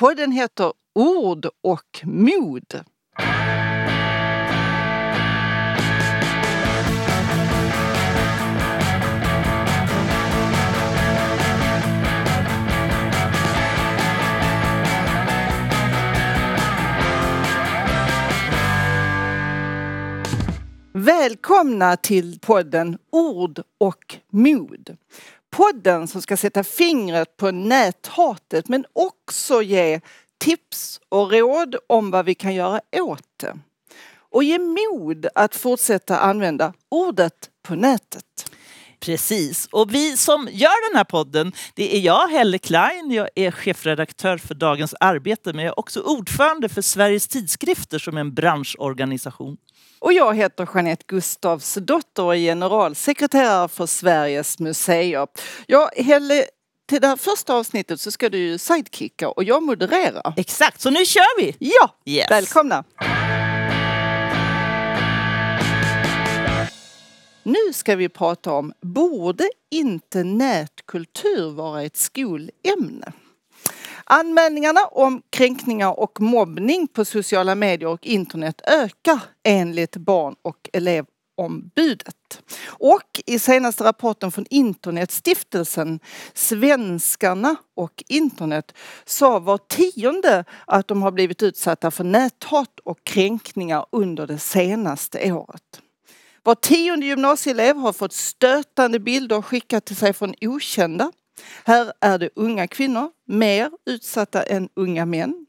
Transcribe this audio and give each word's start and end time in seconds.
Podden 0.00 0.32
heter 0.32 0.72
Ord 0.94 1.46
och 1.62 2.00
mod. 2.04 2.84
Välkomna 20.92 21.96
till 21.96 22.38
podden 22.40 22.98
Ord 23.10 23.62
och 23.78 24.16
mod. 24.30 24.96
Podden 25.50 26.08
som 26.08 26.22
ska 26.22 26.36
sätta 26.36 26.64
fingret 26.64 27.36
på 27.36 27.50
näthatet 27.50 28.68
men 28.68 28.84
också 28.92 29.62
ge 29.62 30.00
tips 30.38 31.00
och 31.08 31.32
råd 31.32 31.76
om 31.86 32.10
vad 32.10 32.24
vi 32.24 32.34
kan 32.34 32.54
göra 32.54 32.80
åt 32.92 33.28
det. 33.36 33.58
Och 34.30 34.44
ge 34.44 34.58
mod 34.58 35.26
att 35.34 35.54
fortsätta 35.54 36.18
använda 36.18 36.72
ordet 36.88 37.50
på 37.62 37.74
nätet. 37.74 38.24
Precis, 39.00 39.68
och 39.72 39.94
vi 39.94 40.16
som 40.16 40.48
gör 40.52 40.90
den 40.90 40.96
här 40.96 41.04
podden, 41.04 41.52
det 41.74 41.96
är 41.96 42.00
jag, 42.00 42.28
Helle 42.28 42.58
Klein. 42.58 43.10
Jag 43.10 43.28
är 43.34 43.50
chefredaktör 43.50 44.38
för 44.38 44.54
Dagens 44.54 44.94
Arbete, 45.00 45.52
men 45.52 45.64
jag 45.64 45.72
är 45.72 45.78
också 45.78 46.00
ordförande 46.00 46.68
för 46.68 46.82
Sveriges 46.82 47.28
Tidskrifter 47.28 47.98
som 47.98 48.16
är 48.16 48.20
en 48.20 48.34
branschorganisation. 48.34 49.56
Och 50.00 50.12
jag 50.12 50.34
heter 50.36 50.68
Jeanette 50.74 51.04
Gustavs 51.08 51.74
dotter 51.74 52.22
och 52.22 52.34
är 52.34 52.38
generalsekreterare 52.38 53.68
för 53.68 53.86
Sveriges 53.86 54.58
museer. 54.58 55.26
Ja, 55.66 55.90
Helle, 55.96 56.44
till 56.88 57.00
det 57.00 57.06
här 57.06 57.16
första 57.16 57.54
avsnittet 57.54 58.00
så 58.00 58.10
ska 58.10 58.28
du 58.28 58.38
ju 58.38 58.58
sidekicka 58.58 59.28
och 59.28 59.44
jag 59.44 59.62
modererar. 59.62 60.34
Exakt, 60.36 60.80
så 60.80 60.90
nu 60.90 61.04
kör 61.04 61.40
vi! 61.42 61.56
Ja, 61.58 61.94
Yes. 62.04 62.30
välkomna! 62.30 62.84
Nu 67.42 67.72
ska 67.72 67.96
vi 67.96 68.08
prata 68.08 68.52
om, 68.52 68.72
borde 68.80 69.44
inte 69.70 70.24
nätkultur 70.24 71.50
vara 71.50 71.82
ett 71.82 71.96
skolämne? 71.96 73.12
Anmälningarna 74.12 74.80
om 74.84 75.22
kränkningar 75.30 76.00
och 76.00 76.20
mobbning 76.20 76.88
på 76.88 77.04
sociala 77.04 77.54
medier 77.54 77.88
och 77.88 78.06
internet 78.06 78.60
ökar 78.66 79.20
enligt 79.44 79.96
Barn 79.96 80.34
och 80.42 80.70
elevombudet. 80.72 82.42
Och 82.66 83.20
i 83.26 83.38
senaste 83.38 83.84
rapporten 83.84 84.32
från 84.32 84.46
Internetstiftelsen 84.50 86.00
Svenskarna 86.34 87.56
och 87.76 88.04
internet 88.08 88.72
sa 89.04 89.38
var 89.38 89.58
tionde 89.58 90.44
att 90.66 90.88
de 90.88 91.02
har 91.02 91.10
blivit 91.10 91.42
utsatta 91.42 91.90
för 91.90 92.04
näthat 92.04 92.80
och 92.84 93.04
kränkningar 93.04 93.86
under 93.92 94.26
det 94.26 94.38
senaste 94.38 95.32
året. 95.32 95.80
Var 96.42 96.54
tionde 96.54 97.06
gymnasieelev 97.06 97.76
har 97.76 97.92
fått 97.92 98.12
stötande 98.12 98.98
bilder 98.98 99.42
skickat 99.42 99.84
till 99.84 99.96
sig 99.96 100.12
från 100.12 100.34
okända. 100.40 101.12
Här 101.64 101.92
är 102.00 102.18
det 102.18 102.30
unga 102.34 102.66
kvinnor 102.66 103.10
mer 103.26 103.70
utsatta 103.86 104.42
än 104.42 104.68
unga 104.74 105.06
män. 105.06 105.46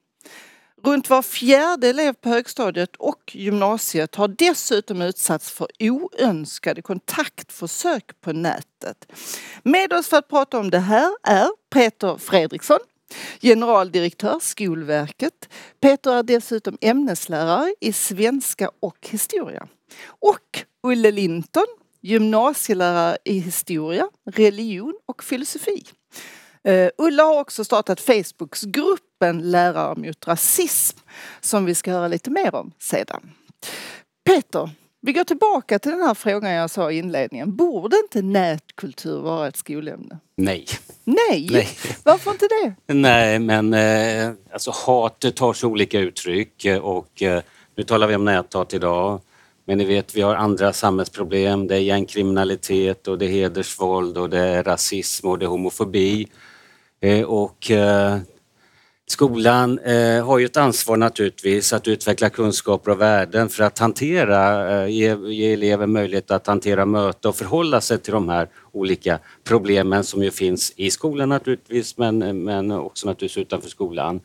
Runt 0.84 1.10
var 1.10 1.22
fjärde 1.22 1.90
elev 1.90 2.14
på 2.14 2.30
högstadiet 2.30 2.96
och 2.96 3.32
gymnasiet 3.34 4.16
har 4.16 4.28
dessutom 4.28 5.02
utsatts 5.02 5.52
för 5.52 5.68
oönskade 5.80 6.82
kontaktförsök 6.82 8.22
på 8.22 8.34
nätet. 8.34 9.12
Med 9.64 9.94
oss 9.94 10.08
för 10.08 10.18
att 10.18 10.28
prata 10.28 10.60
om 10.60 10.70
det 10.70 10.80
här 10.80 11.12
är 11.24 11.50
Peter 11.74 12.18
Fredriksson, 12.18 12.80
generaldirektör 13.42 14.40
Skolverket. 14.42 15.50
Peter 15.82 16.12
är 16.12 16.24
dessutom 16.24 16.78
ämneslärare 16.82 17.74
i 17.80 17.94
svenska 17.94 18.72
och 18.80 19.08
historia. 19.10 19.68
Och 20.08 20.66
Ulle 20.84 21.12
Linton, 21.12 21.68
gymnasielärare 22.02 23.18
i 23.26 23.40
historia, 23.40 24.08
religion 24.32 25.00
och 25.06 25.24
filosofi. 25.24 25.84
Uh, 26.68 26.90
Ulla 26.98 27.24
har 27.24 27.40
också 27.40 27.64
startat 27.64 28.02
Facebooksgruppen 28.02 29.52
Lärare 29.52 29.96
mot 29.96 30.28
rasism 30.28 30.98
som 31.42 31.66
vi 31.66 31.76
ska 31.76 31.92
höra 31.92 32.08
lite 32.08 32.30
mer 32.30 32.56
om 32.56 32.72
sedan. 32.80 33.32
Peter, 34.26 34.70
vi 35.02 35.14
går 35.14 35.24
tillbaka 35.24 35.80
till 35.80 35.92
den 35.92 36.02
här 36.02 36.14
frågan 36.14 36.52
jag 36.52 36.70
sa 36.70 36.92
i 36.92 36.98
inledningen. 36.98 37.56
Borde 37.56 37.98
inte 37.98 38.22
nätkultur 38.22 39.22
vara 39.22 39.48
ett 39.48 39.58
skolämne? 39.58 40.20
Nej. 40.38 40.66
Nej, 41.04 41.48
Nej. 41.52 41.70
varför 42.04 42.32
inte 42.32 42.48
det? 42.48 42.94
Nej, 42.94 43.40
men 43.40 43.74
eh, 43.74 44.32
alltså 44.54 44.72
hatet 44.86 45.36
tar 45.36 45.54
sig 45.54 45.68
olika 45.68 46.00
uttryck 46.00 46.66
eh, 46.66 46.80
och 46.80 47.22
eh, 47.22 47.42
nu 47.78 47.84
talar 47.84 48.08
vi 48.08 48.16
om 48.16 48.26
näthat 48.26 48.74
idag. 48.74 49.22
Men 49.72 49.78
ni 49.78 49.86
vet, 49.86 50.16
vi 50.16 50.22
har 50.22 50.36
andra 50.36 50.74
samhällsproblem. 50.74 51.68
Det 51.68 51.76
är 51.76 51.80
gängkriminalitet 51.80 53.08
och 53.08 53.18
det 53.18 53.26
är 53.26 53.30
hedersvåld 53.30 54.18
och 54.18 54.30
det 54.30 54.40
är 54.40 54.64
rasism 54.64 55.28
och 55.28 55.40
det 55.40 55.46
är 55.46 55.48
homofobi. 55.48 56.28
Eh, 57.02 57.24
och 57.24 57.72
eh, 57.72 58.18
skolan 59.08 59.80
eh, 59.80 60.26
har 60.26 60.40
ju 60.40 60.46
ett 60.46 60.58
ansvar 60.58 60.98
naturligtvis 60.98 61.74
att 61.74 61.88
utveckla 61.88 62.30
kunskaper 62.30 62.92
och 62.92 63.02
värden 63.02 63.50
för 63.50 63.64
att 63.64 63.80
hantera, 63.80 64.88
ge, 64.88 65.16
ge 65.16 65.54
elever 65.54 65.88
möjlighet 65.88 66.32
att 66.32 66.48
hantera 66.48 66.86
möte 66.86 67.28
och 67.28 67.36
förhålla 67.36 67.82
sig 67.82 67.98
till 67.98 68.14
de 68.14 68.30
här 68.30 68.50
olika 68.72 69.20
problemen 69.44 70.04
som 70.04 70.24
ju 70.24 70.32
finns 70.32 70.74
i 70.76 70.92
skolan 70.92 71.30
naturligtvis 71.30 71.98
men, 71.98 72.44
men 72.44 72.72
också 72.72 73.08
naturligtvis 73.08 73.42
utanför 73.42 73.70
skolan. 73.70 74.22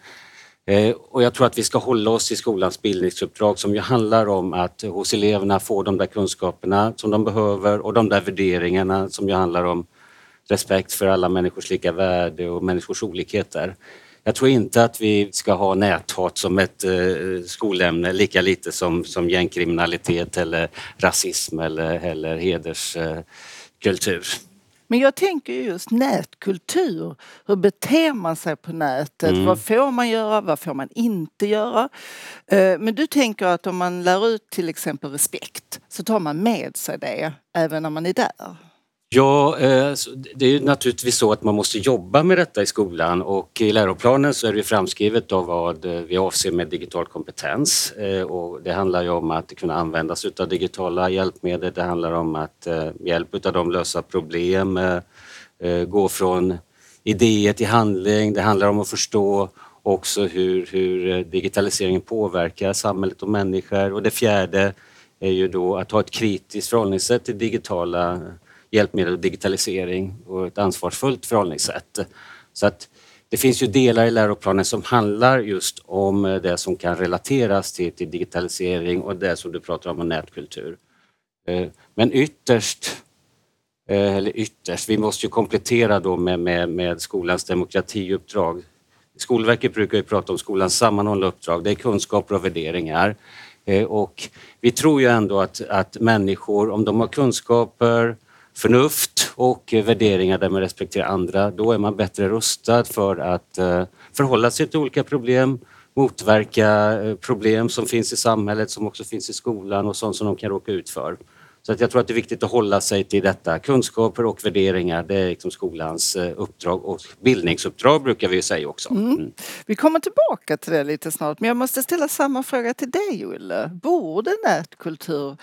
Eh, 0.66 0.94
och 1.10 1.22
jag 1.22 1.34
tror 1.34 1.46
att 1.46 1.58
vi 1.58 1.62
ska 1.62 1.78
hålla 1.78 2.10
oss 2.10 2.28
till 2.28 2.36
skolans 2.36 2.82
bildningsuppdrag 2.82 3.58
som 3.58 3.74
ju 3.74 3.80
handlar 3.80 4.28
om 4.28 4.52
att 4.52 4.82
hos 4.82 5.14
eleverna 5.14 5.60
få 5.60 5.82
de 5.82 5.96
där 5.96 6.06
kunskaperna 6.06 6.92
som 6.96 7.10
de 7.10 7.24
behöver 7.24 7.80
och 7.80 7.92
de 7.92 8.08
där 8.08 8.20
värderingarna 8.20 9.08
som 9.08 9.28
ju 9.28 9.34
handlar 9.34 9.64
om 9.64 9.86
respekt 10.48 10.92
för 10.92 11.06
alla 11.06 11.28
människors 11.28 11.70
lika 11.70 11.92
värde 11.92 12.50
och 12.50 12.64
människors 12.64 13.02
olikheter. 13.02 13.76
Jag 14.24 14.34
tror 14.34 14.50
inte 14.50 14.84
att 14.84 15.00
vi 15.00 15.28
ska 15.32 15.52
ha 15.52 15.74
näthat 15.74 16.38
som 16.38 16.58
ett 16.58 16.84
eh, 16.84 16.90
skolämne 17.46 18.12
lika 18.12 18.40
lite 18.40 18.72
som, 18.72 19.04
som 19.04 19.30
gängkriminalitet 19.30 20.36
eller 20.36 20.68
rasism 20.98 21.58
eller, 21.58 22.00
eller 22.04 22.36
hederskultur. 22.36 24.16
Eh, 24.18 24.45
men 24.88 24.98
jag 24.98 25.14
tänker 25.14 25.52
just 25.52 25.90
nätkultur. 25.90 27.16
Hur 27.46 27.56
beter 27.56 28.12
man 28.12 28.36
sig 28.36 28.56
på 28.56 28.72
nätet? 28.72 29.30
Mm. 29.30 29.44
Vad 29.44 29.60
får 29.60 29.90
man 29.90 30.08
göra? 30.08 30.40
Vad 30.40 30.58
får 30.58 30.74
man 30.74 30.88
inte 30.94 31.46
göra? 31.46 31.88
Eh, 32.46 32.78
Men 32.78 32.94
du 32.94 33.06
tänker 33.06 33.46
att 33.46 33.66
om 33.66 33.76
man 33.76 34.02
lär 34.02 34.26
ut 34.28 34.50
till 34.50 34.68
exempel 34.68 35.10
respekt 35.10 35.80
så 35.88 36.04
tar 36.04 36.20
man 36.20 36.36
med 36.42 36.76
sig 36.76 36.98
det 36.98 37.32
även 37.54 37.82
när 37.82 37.90
man 37.90 38.06
är 38.06 38.12
där? 38.14 38.56
Ja, 39.08 39.58
eh, 39.58 39.94
det 40.34 40.46
är 40.46 40.50
ju 40.50 40.60
naturligtvis 40.60 41.16
så 41.16 41.32
att 41.32 41.42
man 41.42 41.54
måste 41.54 41.78
jobba 41.78 42.22
med 42.22 42.38
detta 42.38 42.62
i 42.62 42.66
skolan 42.66 43.22
och 43.22 43.60
i 43.60 43.72
läroplanen 43.72 44.34
så 44.34 44.46
är 44.46 44.52
det 44.52 44.56
ju 44.56 44.62
framskrivet 44.62 45.32
av 45.32 45.46
vad 45.46 45.84
eh, 45.84 46.00
vi 46.00 46.16
avser 46.16 46.52
med 46.52 46.68
digital 46.68 47.06
kompetens 47.06 47.92
eh, 47.92 48.22
och 48.22 48.62
det 48.62 48.72
handlar 48.72 49.02
ju 49.02 49.08
om 49.08 49.30
att 49.30 49.56
kunna 49.56 49.74
använda 49.74 50.16
sig 50.16 50.30
av 50.38 50.48
digitala 50.48 51.10
hjälpmedel. 51.10 51.72
Det 51.74 51.82
handlar 51.82 52.12
om 52.12 52.34
att 52.34 52.66
med 52.66 52.94
hjälp 53.00 53.46
av 53.46 53.52
dem 53.52 53.70
lösa 53.70 54.02
problem, 54.02 54.78
gå 55.88 56.08
från 56.08 56.58
idéer 57.04 57.52
till 57.52 57.66
handling. 57.66 58.32
Det 58.32 58.40
handlar 58.40 58.68
om 58.68 58.80
att 58.80 58.88
förstå 58.88 59.48
också 59.82 60.26
hur, 60.26 60.66
hur 60.66 61.24
digitaliseringen 61.24 62.00
påverkar 62.00 62.72
samhället 62.72 63.22
och 63.22 63.28
människor. 63.28 63.92
Och 63.92 64.02
det 64.02 64.10
fjärde 64.10 64.74
är 65.20 65.30
ju 65.30 65.48
då 65.48 65.76
att 65.76 65.90
ha 65.90 66.00
ett 66.00 66.10
kritiskt 66.10 66.70
förhållningssätt 66.70 67.24
till 67.24 67.38
digitala 67.38 68.20
hjälpmedel 68.70 69.12
och 69.12 69.18
digitalisering 69.18 70.16
och 70.26 70.46
ett 70.46 70.58
ansvarsfullt 70.58 71.26
förhållningssätt. 71.26 71.98
Så 72.52 72.66
att 72.66 72.88
det 73.28 73.36
finns 73.36 73.62
ju 73.62 73.66
delar 73.66 74.06
i 74.06 74.10
läroplanen 74.10 74.64
som 74.64 74.82
handlar 74.82 75.38
just 75.38 75.82
om 75.84 76.24
eh, 76.24 76.42
det 76.42 76.56
som 76.56 76.76
kan 76.76 76.96
relateras 76.96 77.72
till, 77.72 77.92
till 77.92 78.10
digitalisering 78.10 79.02
och 79.02 79.16
det 79.16 79.36
som 79.36 79.52
du 79.52 79.60
pratar 79.60 79.90
om, 79.90 80.00
om 80.00 80.08
nätkultur. 80.08 80.76
Eh, 81.48 81.66
men 81.94 82.12
ytterst, 82.12 83.02
eh, 83.88 84.16
eller 84.16 84.36
ytterst, 84.36 84.88
vi 84.88 84.98
måste 84.98 85.26
ju 85.26 85.30
komplettera 85.30 86.00
då 86.00 86.16
med, 86.16 86.40
med, 86.40 86.68
med 86.68 87.00
skolans 87.00 87.44
demokratiuppdrag. 87.44 88.62
Skolverket 89.18 89.74
brukar 89.74 89.96
ju 89.96 90.02
prata 90.02 90.32
om 90.32 90.38
skolans 90.38 90.76
sammanhållna 90.76 91.26
uppdrag, 91.26 91.64
det 91.64 91.70
är 91.70 91.74
kunskaper 91.74 92.34
och 92.34 92.44
värderingar. 92.44 93.16
Och 93.88 94.28
vi 94.60 94.70
tror 94.70 95.00
ju 95.00 95.06
ändå 95.06 95.40
att, 95.40 95.60
att 95.60 96.00
människor, 96.00 96.70
om 96.70 96.84
de 96.84 97.00
har 97.00 97.06
kunskaper, 97.06 98.16
förnuft 98.56 99.32
och 99.34 99.74
värderingar 99.84 100.38
där 100.38 100.50
man 100.50 100.60
respekterar 100.60 101.06
andra, 101.06 101.50
då 101.50 101.72
är 101.72 101.78
man 101.78 101.96
bättre 101.96 102.28
rustad 102.28 102.84
för 102.84 103.16
att 103.16 103.58
eh, 103.58 103.84
förhålla 104.12 104.50
sig 104.50 104.66
till 104.66 104.78
olika 104.80 105.04
problem, 105.04 105.58
motverka 105.96 107.02
eh, 107.02 107.14
problem 107.14 107.68
som 107.68 107.86
finns 107.86 108.12
i 108.12 108.16
samhället, 108.16 108.70
som 108.70 108.86
också 108.86 109.04
finns 109.04 109.30
i 109.30 109.32
skolan 109.32 109.86
och 109.86 109.96
sånt 109.96 110.16
som 110.16 110.26
de 110.26 110.36
kan 110.36 110.50
råka 110.50 110.72
ut 110.72 110.90
för. 110.90 111.16
Så 111.66 111.72
att 111.72 111.80
jag 111.80 111.90
tror 111.90 112.00
att 112.00 112.06
det 112.06 112.12
är 112.12 112.14
viktigt 112.14 112.42
att 112.42 112.50
hålla 112.50 112.80
sig 112.80 113.04
till 113.04 113.22
detta. 113.22 113.58
Kunskaper 113.58 114.24
och 114.24 114.44
värderingar, 114.44 115.02
det 115.02 115.14
är 115.14 115.28
liksom 115.28 115.50
skolans 115.50 116.16
eh, 116.16 116.32
uppdrag 116.36 116.84
och 116.84 117.00
bildningsuppdrag 117.20 118.02
brukar 118.02 118.28
vi 118.28 118.42
säga 118.42 118.68
också. 118.68 118.90
Mm. 118.90 119.32
Vi 119.66 119.74
kommer 119.74 120.00
tillbaka 120.00 120.56
till 120.56 120.72
det 120.72 120.84
lite 120.84 121.12
snart 121.12 121.40
men 121.40 121.48
jag 121.48 121.56
måste 121.56 121.82
ställa 121.82 122.08
samma 122.08 122.42
fråga 122.42 122.74
till 122.74 122.90
dig 122.90 123.26
Olle. 123.26 123.70
Borde 123.82 124.30
nätkultur 124.46 125.36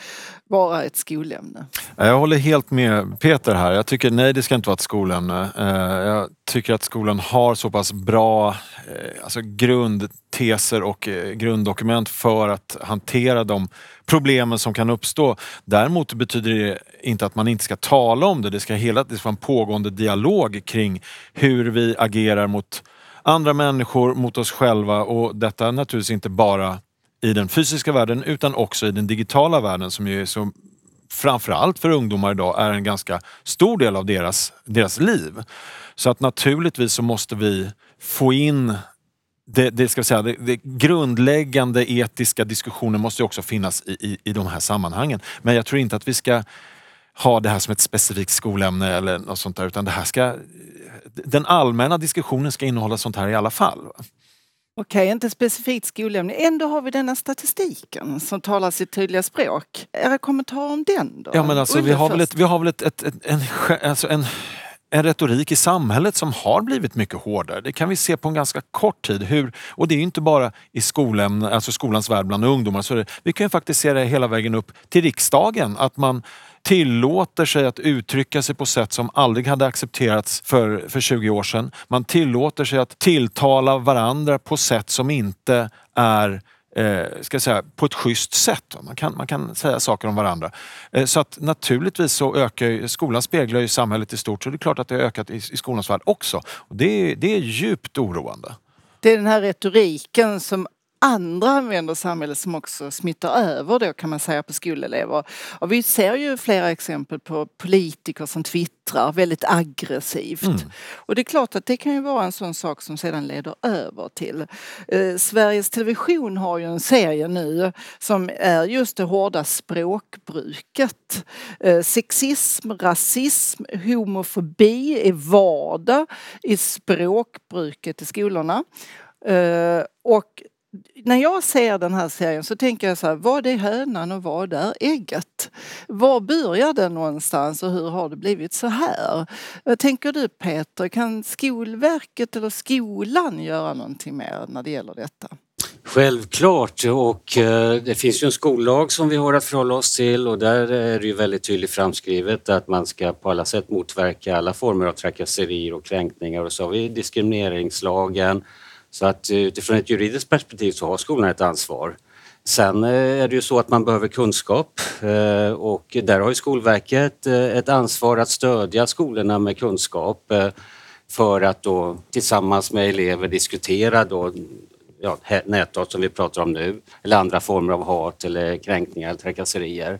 vara 0.47 0.83
ett 0.83 0.95
skolämne? 0.95 1.65
Jag 1.97 2.19
håller 2.19 2.37
helt 2.37 2.71
med 2.71 3.19
Peter 3.19 3.53
här. 3.53 3.71
Jag 3.71 3.85
tycker 3.85 4.11
nej, 4.11 4.33
det 4.33 4.41
ska 4.41 4.55
inte 4.55 4.69
vara 4.69 4.73
ett 4.73 4.81
skolämne. 4.81 5.49
Eh, 5.57 6.07
jag 6.07 6.29
tycker 6.45 6.73
att 6.73 6.83
skolan 6.83 7.19
har 7.19 7.55
så 7.55 7.71
pass 7.71 7.93
bra 7.93 8.49
eh, 8.87 9.23
alltså 9.23 9.41
grundteser 9.43 10.83
och 10.83 11.07
eh, 11.07 11.31
grunddokument 11.31 12.09
för 12.09 12.49
att 12.49 12.77
hantera 12.81 13.43
de 13.43 13.67
problemen 14.05 14.59
som 14.59 14.73
kan 14.73 14.89
uppstå. 14.89 15.35
Däremot 15.65 16.13
betyder 16.13 16.53
det 16.53 16.79
inte 17.01 17.25
att 17.25 17.35
man 17.35 17.47
inte 17.47 17.63
ska 17.63 17.75
tala 17.75 18.25
om 18.25 18.41
det. 18.41 18.49
Det 18.49 18.59
ska 18.59 18.73
hela 18.73 19.03
det 19.03 19.17
ska 19.17 19.27
vara 19.29 19.33
en 19.33 19.37
pågående 19.37 19.89
dialog 19.89 20.61
kring 20.65 21.01
hur 21.33 21.71
vi 21.71 21.95
agerar 21.97 22.47
mot 22.47 22.83
andra 23.23 23.53
människor, 23.53 24.15
mot 24.15 24.37
oss 24.37 24.51
själva 24.51 25.03
och 25.03 25.35
detta 25.35 25.71
naturligtvis 25.71 26.11
inte 26.11 26.29
bara 26.29 26.79
i 27.21 27.33
den 27.33 27.47
fysiska 27.47 27.91
världen 27.91 28.23
utan 28.23 28.55
också 28.55 28.87
i 28.87 28.91
den 28.91 29.07
digitala 29.07 29.59
världen 29.61 29.91
som 29.91 30.07
ju 30.07 30.21
är 30.21 30.25
så 30.25 30.51
framförallt 31.13 31.79
för 31.79 31.89
ungdomar 31.89 32.31
idag 32.31 32.61
är 32.61 32.71
en 32.71 32.83
ganska 32.83 33.19
stor 33.43 33.77
del 33.77 33.95
av 33.95 34.05
deras, 34.05 34.53
deras 34.65 34.99
liv. 34.99 35.43
Så 35.95 36.09
att 36.09 36.19
naturligtvis 36.19 36.93
så 36.93 37.01
måste 37.01 37.35
vi 37.35 37.71
få 37.99 38.33
in 38.33 38.73
det, 39.45 39.69
det, 39.69 39.89
ska 39.89 40.03
säga, 40.03 40.21
det, 40.21 40.35
det, 40.39 40.59
grundläggande 40.63 41.91
etiska 41.91 42.45
diskussionen 42.45 43.01
måste 43.01 43.23
också 43.23 43.41
finnas 43.41 43.83
i, 43.85 43.91
i, 43.91 44.17
i 44.23 44.33
de 44.33 44.47
här 44.47 44.59
sammanhangen. 44.59 45.19
Men 45.41 45.55
jag 45.55 45.65
tror 45.65 45.79
inte 45.79 45.95
att 45.95 46.07
vi 46.07 46.13
ska 46.13 46.43
ha 47.17 47.39
det 47.39 47.49
här 47.49 47.59
som 47.59 47.71
ett 47.71 47.79
specifikt 47.79 48.31
skolämne 48.31 48.93
eller 48.93 49.19
något 49.19 49.39
sånt 49.39 49.57
där 49.57 49.67
utan 49.67 49.85
det 49.85 49.91
här 49.91 50.03
ska, 50.03 50.35
den 51.13 51.45
allmänna 51.45 51.97
diskussionen 51.97 52.51
ska 52.51 52.65
innehålla 52.65 52.97
sånt 52.97 53.15
här 53.15 53.27
i 53.27 53.35
alla 53.35 53.51
fall. 53.51 53.79
Okej, 54.75 55.07
inte 55.07 55.29
specifikt 55.29 55.85
skolämne. 55.85 56.33
Ändå 56.33 56.67
har 56.67 56.81
vi 56.81 56.91
denna 56.91 57.15
statistiken 57.15 58.19
som 58.19 58.41
talar 58.41 58.71
sitt 58.71 58.91
tydliga 58.91 59.23
språk. 59.23 59.87
Era 59.93 60.17
kommentarer 60.17 60.73
om 60.73 60.83
den 60.83 61.23
då? 61.23 61.31
Ja 61.33 61.43
men 61.43 61.57
alltså 61.57 61.81
vi 61.81 61.91
har 61.91 62.09
väl, 62.09 62.21
ett, 62.21 62.35
vi 62.35 62.43
har 62.43 62.59
väl 62.59 62.67
ett, 62.67 62.81
ett, 62.81 63.03
ett 63.03 63.25
en, 63.25 63.39
alltså 63.89 64.09
en 64.09 64.25
en 64.93 65.03
retorik 65.03 65.51
i 65.51 65.55
samhället 65.55 66.15
som 66.15 66.33
har 66.33 66.61
blivit 66.61 66.95
mycket 66.95 67.19
hårdare. 67.19 67.61
Det 67.61 67.71
kan 67.71 67.89
vi 67.89 67.95
se 67.95 68.17
på 68.17 68.27
en 68.27 68.33
ganska 68.33 68.61
kort 68.71 69.07
tid. 69.07 69.23
Hur, 69.23 69.51
och 69.69 69.87
det 69.87 69.95
är 69.95 69.99
inte 69.99 70.21
bara 70.21 70.51
i 70.71 70.81
skolan, 70.81 71.43
alltså 71.43 71.71
skolans 71.71 72.09
värld 72.09 72.25
bland 72.25 72.45
ungdomar. 72.45 72.81
Så 72.81 72.95
det, 72.95 73.05
vi 73.23 73.33
kan 73.33 73.49
faktiskt 73.49 73.79
se 73.79 73.93
det 73.93 74.05
hela 74.05 74.27
vägen 74.27 74.55
upp 74.55 74.71
till 74.89 75.01
riksdagen. 75.01 75.77
Att 75.77 75.97
man 75.97 76.23
tillåter 76.61 77.45
sig 77.45 77.65
att 77.65 77.79
uttrycka 77.79 78.41
sig 78.41 78.55
på 78.55 78.65
sätt 78.65 78.93
som 78.93 79.09
aldrig 79.13 79.47
hade 79.47 79.65
accepterats 79.65 80.41
för, 80.45 80.85
för 80.89 80.99
20 81.01 81.29
år 81.29 81.43
sedan. 81.43 81.71
Man 81.87 82.03
tillåter 82.03 82.65
sig 82.65 82.79
att 82.79 82.99
tilltala 82.99 83.77
varandra 83.77 84.39
på 84.39 84.57
sätt 84.57 84.89
som 84.89 85.09
inte 85.09 85.69
är 85.95 86.41
eh, 86.75 87.05
ska 87.21 87.39
säga, 87.39 87.63
på 87.75 87.85
ett 87.85 87.93
schysst 87.93 88.33
sätt. 88.33 88.75
Man 88.81 88.95
kan, 88.95 89.17
man 89.17 89.27
kan 89.27 89.55
säga 89.55 89.79
saker 89.79 90.07
om 90.07 90.15
varandra. 90.15 90.51
Eh, 90.91 91.05
så 91.05 91.19
att 91.19 91.37
naturligtvis 91.41 92.13
så 92.13 92.35
ökar 92.35 92.65
ju, 92.65 92.87
skolan 92.87 93.21
speglar 93.21 93.59
ju 93.59 93.67
samhället 93.67 94.13
i 94.13 94.17
stort 94.17 94.43
så 94.43 94.49
det 94.49 94.55
är 94.55 94.57
klart 94.57 94.79
att 94.79 94.87
det 94.87 94.95
har 94.95 95.01
ökat 95.01 95.29
i, 95.29 95.35
i 95.35 95.41
skolans 95.41 95.89
värld 95.89 96.01
också. 96.05 96.41
Och 96.47 96.75
det, 96.75 97.15
det 97.15 97.35
är 97.35 97.39
djupt 97.39 97.97
oroande. 97.97 98.55
Det 98.99 99.11
är 99.11 99.17
den 99.17 99.27
här 99.27 99.41
retoriken 99.41 100.39
som 100.39 100.67
andra 101.03 101.49
använder 101.49 101.93
samhället 101.93 102.37
som 102.37 102.55
också 102.55 102.91
smittar 102.91 103.43
över 103.43 103.79
då 103.79 103.93
kan 103.93 104.09
man 104.09 104.19
säga 104.19 104.43
på 104.43 104.53
skolelever. 104.53 105.23
Och 105.59 105.71
vi 105.71 105.83
ser 105.83 106.15
ju 106.15 106.37
flera 106.37 106.71
exempel 106.71 107.19
på 107.19 107.45
politiker 107.45 108.25
som 108.25 108.43
twittrar 108.43 109.11
väldigt 109.11 109.43
aggressivt. 109.43 110.43
Mm. 110.43 110.59
Och 110.95 111.15
det 111.15 111.21
är 111.21 111.23
klart 111.23 111.55
att 111.55 111.65
det 111.65 111.77
kan 111.77 111.93
ju 111.93 112.01
vara 112.01 112.23
en 112.23 112.31
sån 112.31 112.53
sak 112.53 112.81
som 112.81 112.97
sedan 112.97 113.27
leder 113.27 113.55
över 113.61 114.09
till. 114.09 114.45
Eh, 114.87 115.17
Sveriges 115.17 115.69
Television 115.69 116.37
har 116.37 116.57
ju 116.57 116.65
en 116.65 116.79
serie 116.79 117.27
nu 117.27 117.71
som 117.99 118.29
är 118.37 118.63
just 118.63 118.97
det 118.97 119.03
hårda 119.03 119.43
språkbruket. 119.43 121.25
Eh, 121.59 121.81
sexism, 121.81 122.71
rasism, 122.71 123.63
homofobi 123.85 125.01
är 125.09 125.13
vardag 125.13 126.07
i 126.43 126.57
språkbruket 126.57 128.01
i 128.01 128.05
skolorna. 128.05 128.63
Uh, 129.29 129.83
och 130.03 130.43
när 131.05 131.15
jag 131.15 131.43
ser 131.43 131.77
den 131.77 131.93
här 131.93 132.09
serien 132.09 132.43
så 132.43 132.55
tänker 132.55 132.87
jag 132.87 132.97
så 132.97 133.07
här, 133.07 133.15
vad 133.15 133.47
är 133.47 133.57
hönan 133.57 134.11
och 134.11 134.23
vad 134.23 134.53
är 134.53 134.73
ägget? 134.79 135.51
Var 135.87 136.19
börjar 136.19 136.73
den 136.73 136.93
någonstans 136.93 137.63
och 137.63 137.71
hur 137.71 137.89
har 137.89 138.09
det 138.09 138.15
blivit 138.15 138.53
så 138.53 138.67
här? 138.67 139.25
Vad 139.63 139.79
tänker 139.79 140.11
du 140.11 140.27
Peter, 140.27 140.87
kan 140.87 141.23
Skolverket 141.23 142.35
eller 142.35 142.49
skolan 142.49 143.43
göra 143.43 143.73
någonting 143.73 144.17
mer 144.17 144.45
när 144.47 144.63
det 144.63 144.71
gäller 144.71 144.93
detta? 144.93 145.27
Självklart 145.83 146.85
och 146.85 147.37
eh, 147.37 147.83
det 147.83 147.95
finns 147.95 148.23
ju 148.23 148.25
en 148.25 148.31
skollag 148.31 148.91
som 148.91 149.09
vi 149.09 149.15
har 149.15 149.33
att 149.33 149.43
förhålla 149.43 149.75
oss 149.75 149.95
till 149.95 150.27
och 150.27 150.39
där 150.39 150.71
är 150.71 150.99
det 150.99 151.07
ju 151.07 151.13
väldigt 151.13 151.43
tydligt 151.43 151.69
framskrivet 151.69 152.49
att 152.49 152.67
man 152.67 152.85
ska 152.85 153.13
på 153.13 153.31
alla 153.31 153.45
sätt 153.45 153.69
motverka 153.69 154.37
alla 154.37 154.53
former 154.53 154.85
av 154.85 154.93
trakasserier 154.93 155.73
och 155.73 155.85
kränkningar 155.85 156.41
och 156.41 156.51
så 156.51 156.63
har 156.63 156.69
vi 156.69 156.89
diskrimineringslagen 156.89 158.43
så 158.93 159.05
att 159.05 159.29
eh, 159.29 159.37
utifrån 159.37 159.77
ett 159.77 159.89
juridiskt 159.89 160.29
perspektiv 160.29 160.71
så 160.71 160.87
har 160.87 160.97
skolan 160.97 161.29
ett 161.29 161.41
ansvar. 161.41 161.97
Sen 162.43 162.83
eh, 162.83 163.21
är 163.21 163.27
det 163.27 163.35
ju 163.35 163.41
så 163.41 163.59
att 163.59 163.69
man 163.69 163.85
behöver 163.85 164.07
kunskap 164.07 164.79
eh, 165.01 165.53
och 165.53 165.97
där 166.03 166.19
har 166.19 166.29
ju 166.29 166.35
Skolverket 166.35 167.25
ett 167.27 167.69
ansvar 167.69 168.17
att 168.17 168.29
stödja 168.29 168.87
skolorna 168.87 169.39
med 169.39 169.57
kunskap 169.57 170.31
för 171.11 171.41
att 171.41 171.63
då 171.63 171.97
tillsammans 172.11 172.71
med 172.71 172.89
elever 172.89 173.27
diskutera 173.27 174.05
då, 174.05 174.33
ja, 175.01 175.17
näthat 175.45 175.91
som 175.91 176.01
vi 176.01 176.09
pratar 176.09 176.41
om 176.41 176.51
nu 176.51 176.81
eller 177.03 177.17
andra 177.17 177.39
former 177.39 177.73
av 177.73 177.83
hat 177.83 178.23
eller 178.23 178.57
kränkningar 178.57 179.09
eller 179.09 179.19
trakasserier. 179.19 179.99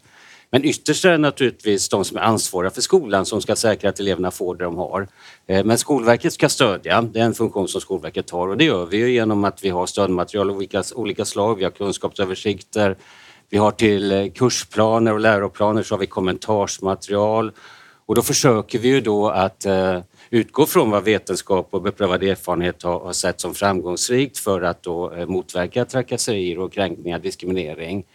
Men 0.54 0.66
ytterst 0.66 1.06
är 1.06 1.12
det 1.12 1.18
naturligtvis 1.18 1.90
de 1.90 2.06
som 2.06 2.18
är 2.18 2.22
ansvariga 2.22 2.72
för 2.72 2.82
skolan 2.82 3.26
som 3.26 3.42
ska 3.42 3.56
säkra 3.56 3.90
att 3.90 4.00
eleverna 4.00 4.32
får 4.32 4.56
det 4.56 4.64
de 4.64 4.78
har. 4.78 5.08
Eh, 5.48 5.64
men 5.64 5.78
Skolverket 5.78 6.34
ska 6.34 6.50
stödja, 6.50 7.02
det 7.02 7.20
är 7.20 7.24
en 7.24 7.34
funktion 7.34 7.68
som 7.68 7.82
Skolverket 7.82 8.30
har 8.30 8.48
och 8.48 8.58
det 8.58 8.64
gör 8.64 8.86
vi 8.86 8.98
ju 8.98 9.12
genom 9.12 9.44
att 9.44 9.64
vi 9.64 9.70
har 9.70 9.86
stödmaterial 9.86 10.50
av 10.50 10.56
olika, 10.56 10.84
olika 10.96 11.26
slag, 11.26 11.56
vi 11.56 11.64
har 11.64 11.72
kunskapsöversikter, 11.72 12.96
vi 13.50 13.58
har 13.58 13.72
till 13.72 14.12
eh, 14.12 14.28
kursplaner 14.32 15.14
och 15.14 15.20
läroplaner 15.20 15.84
så 15.84 15.94
har 15.94 16.00
vi 16.00 16.08
kommentarsmaterial. 16.08 17.52
Och 18.06 18.16
då 18.16 18.22
försöker 18.22 18.80
vi 18.80 18.88
ju 18.88 19.02
då 19.02 19.30
att 19.30 19.66
eh, 19.66 20.00
utgå 20.30 20.66
från 20.66 20.92
vad 20.92 21.04
vetenskap 21.04 21.68
och 21.72 21.82
beprövad 21.82 22.24
erfarenhet 22.24 22.84
har, 22.84 23.00
har 23.00 23.14
sett 23.14 23.42
som 23.42 23.54
framgångsrikt 23.54 24.38
för 24.38 24.62
att 24.62 24.84
då 24.84 25.14
motverka 25.28 25.86
trakasserier 25.86 26.60
och 26.60 26.74
kränkningar, 26.74 27.20
diskriminering. 27.20 28.06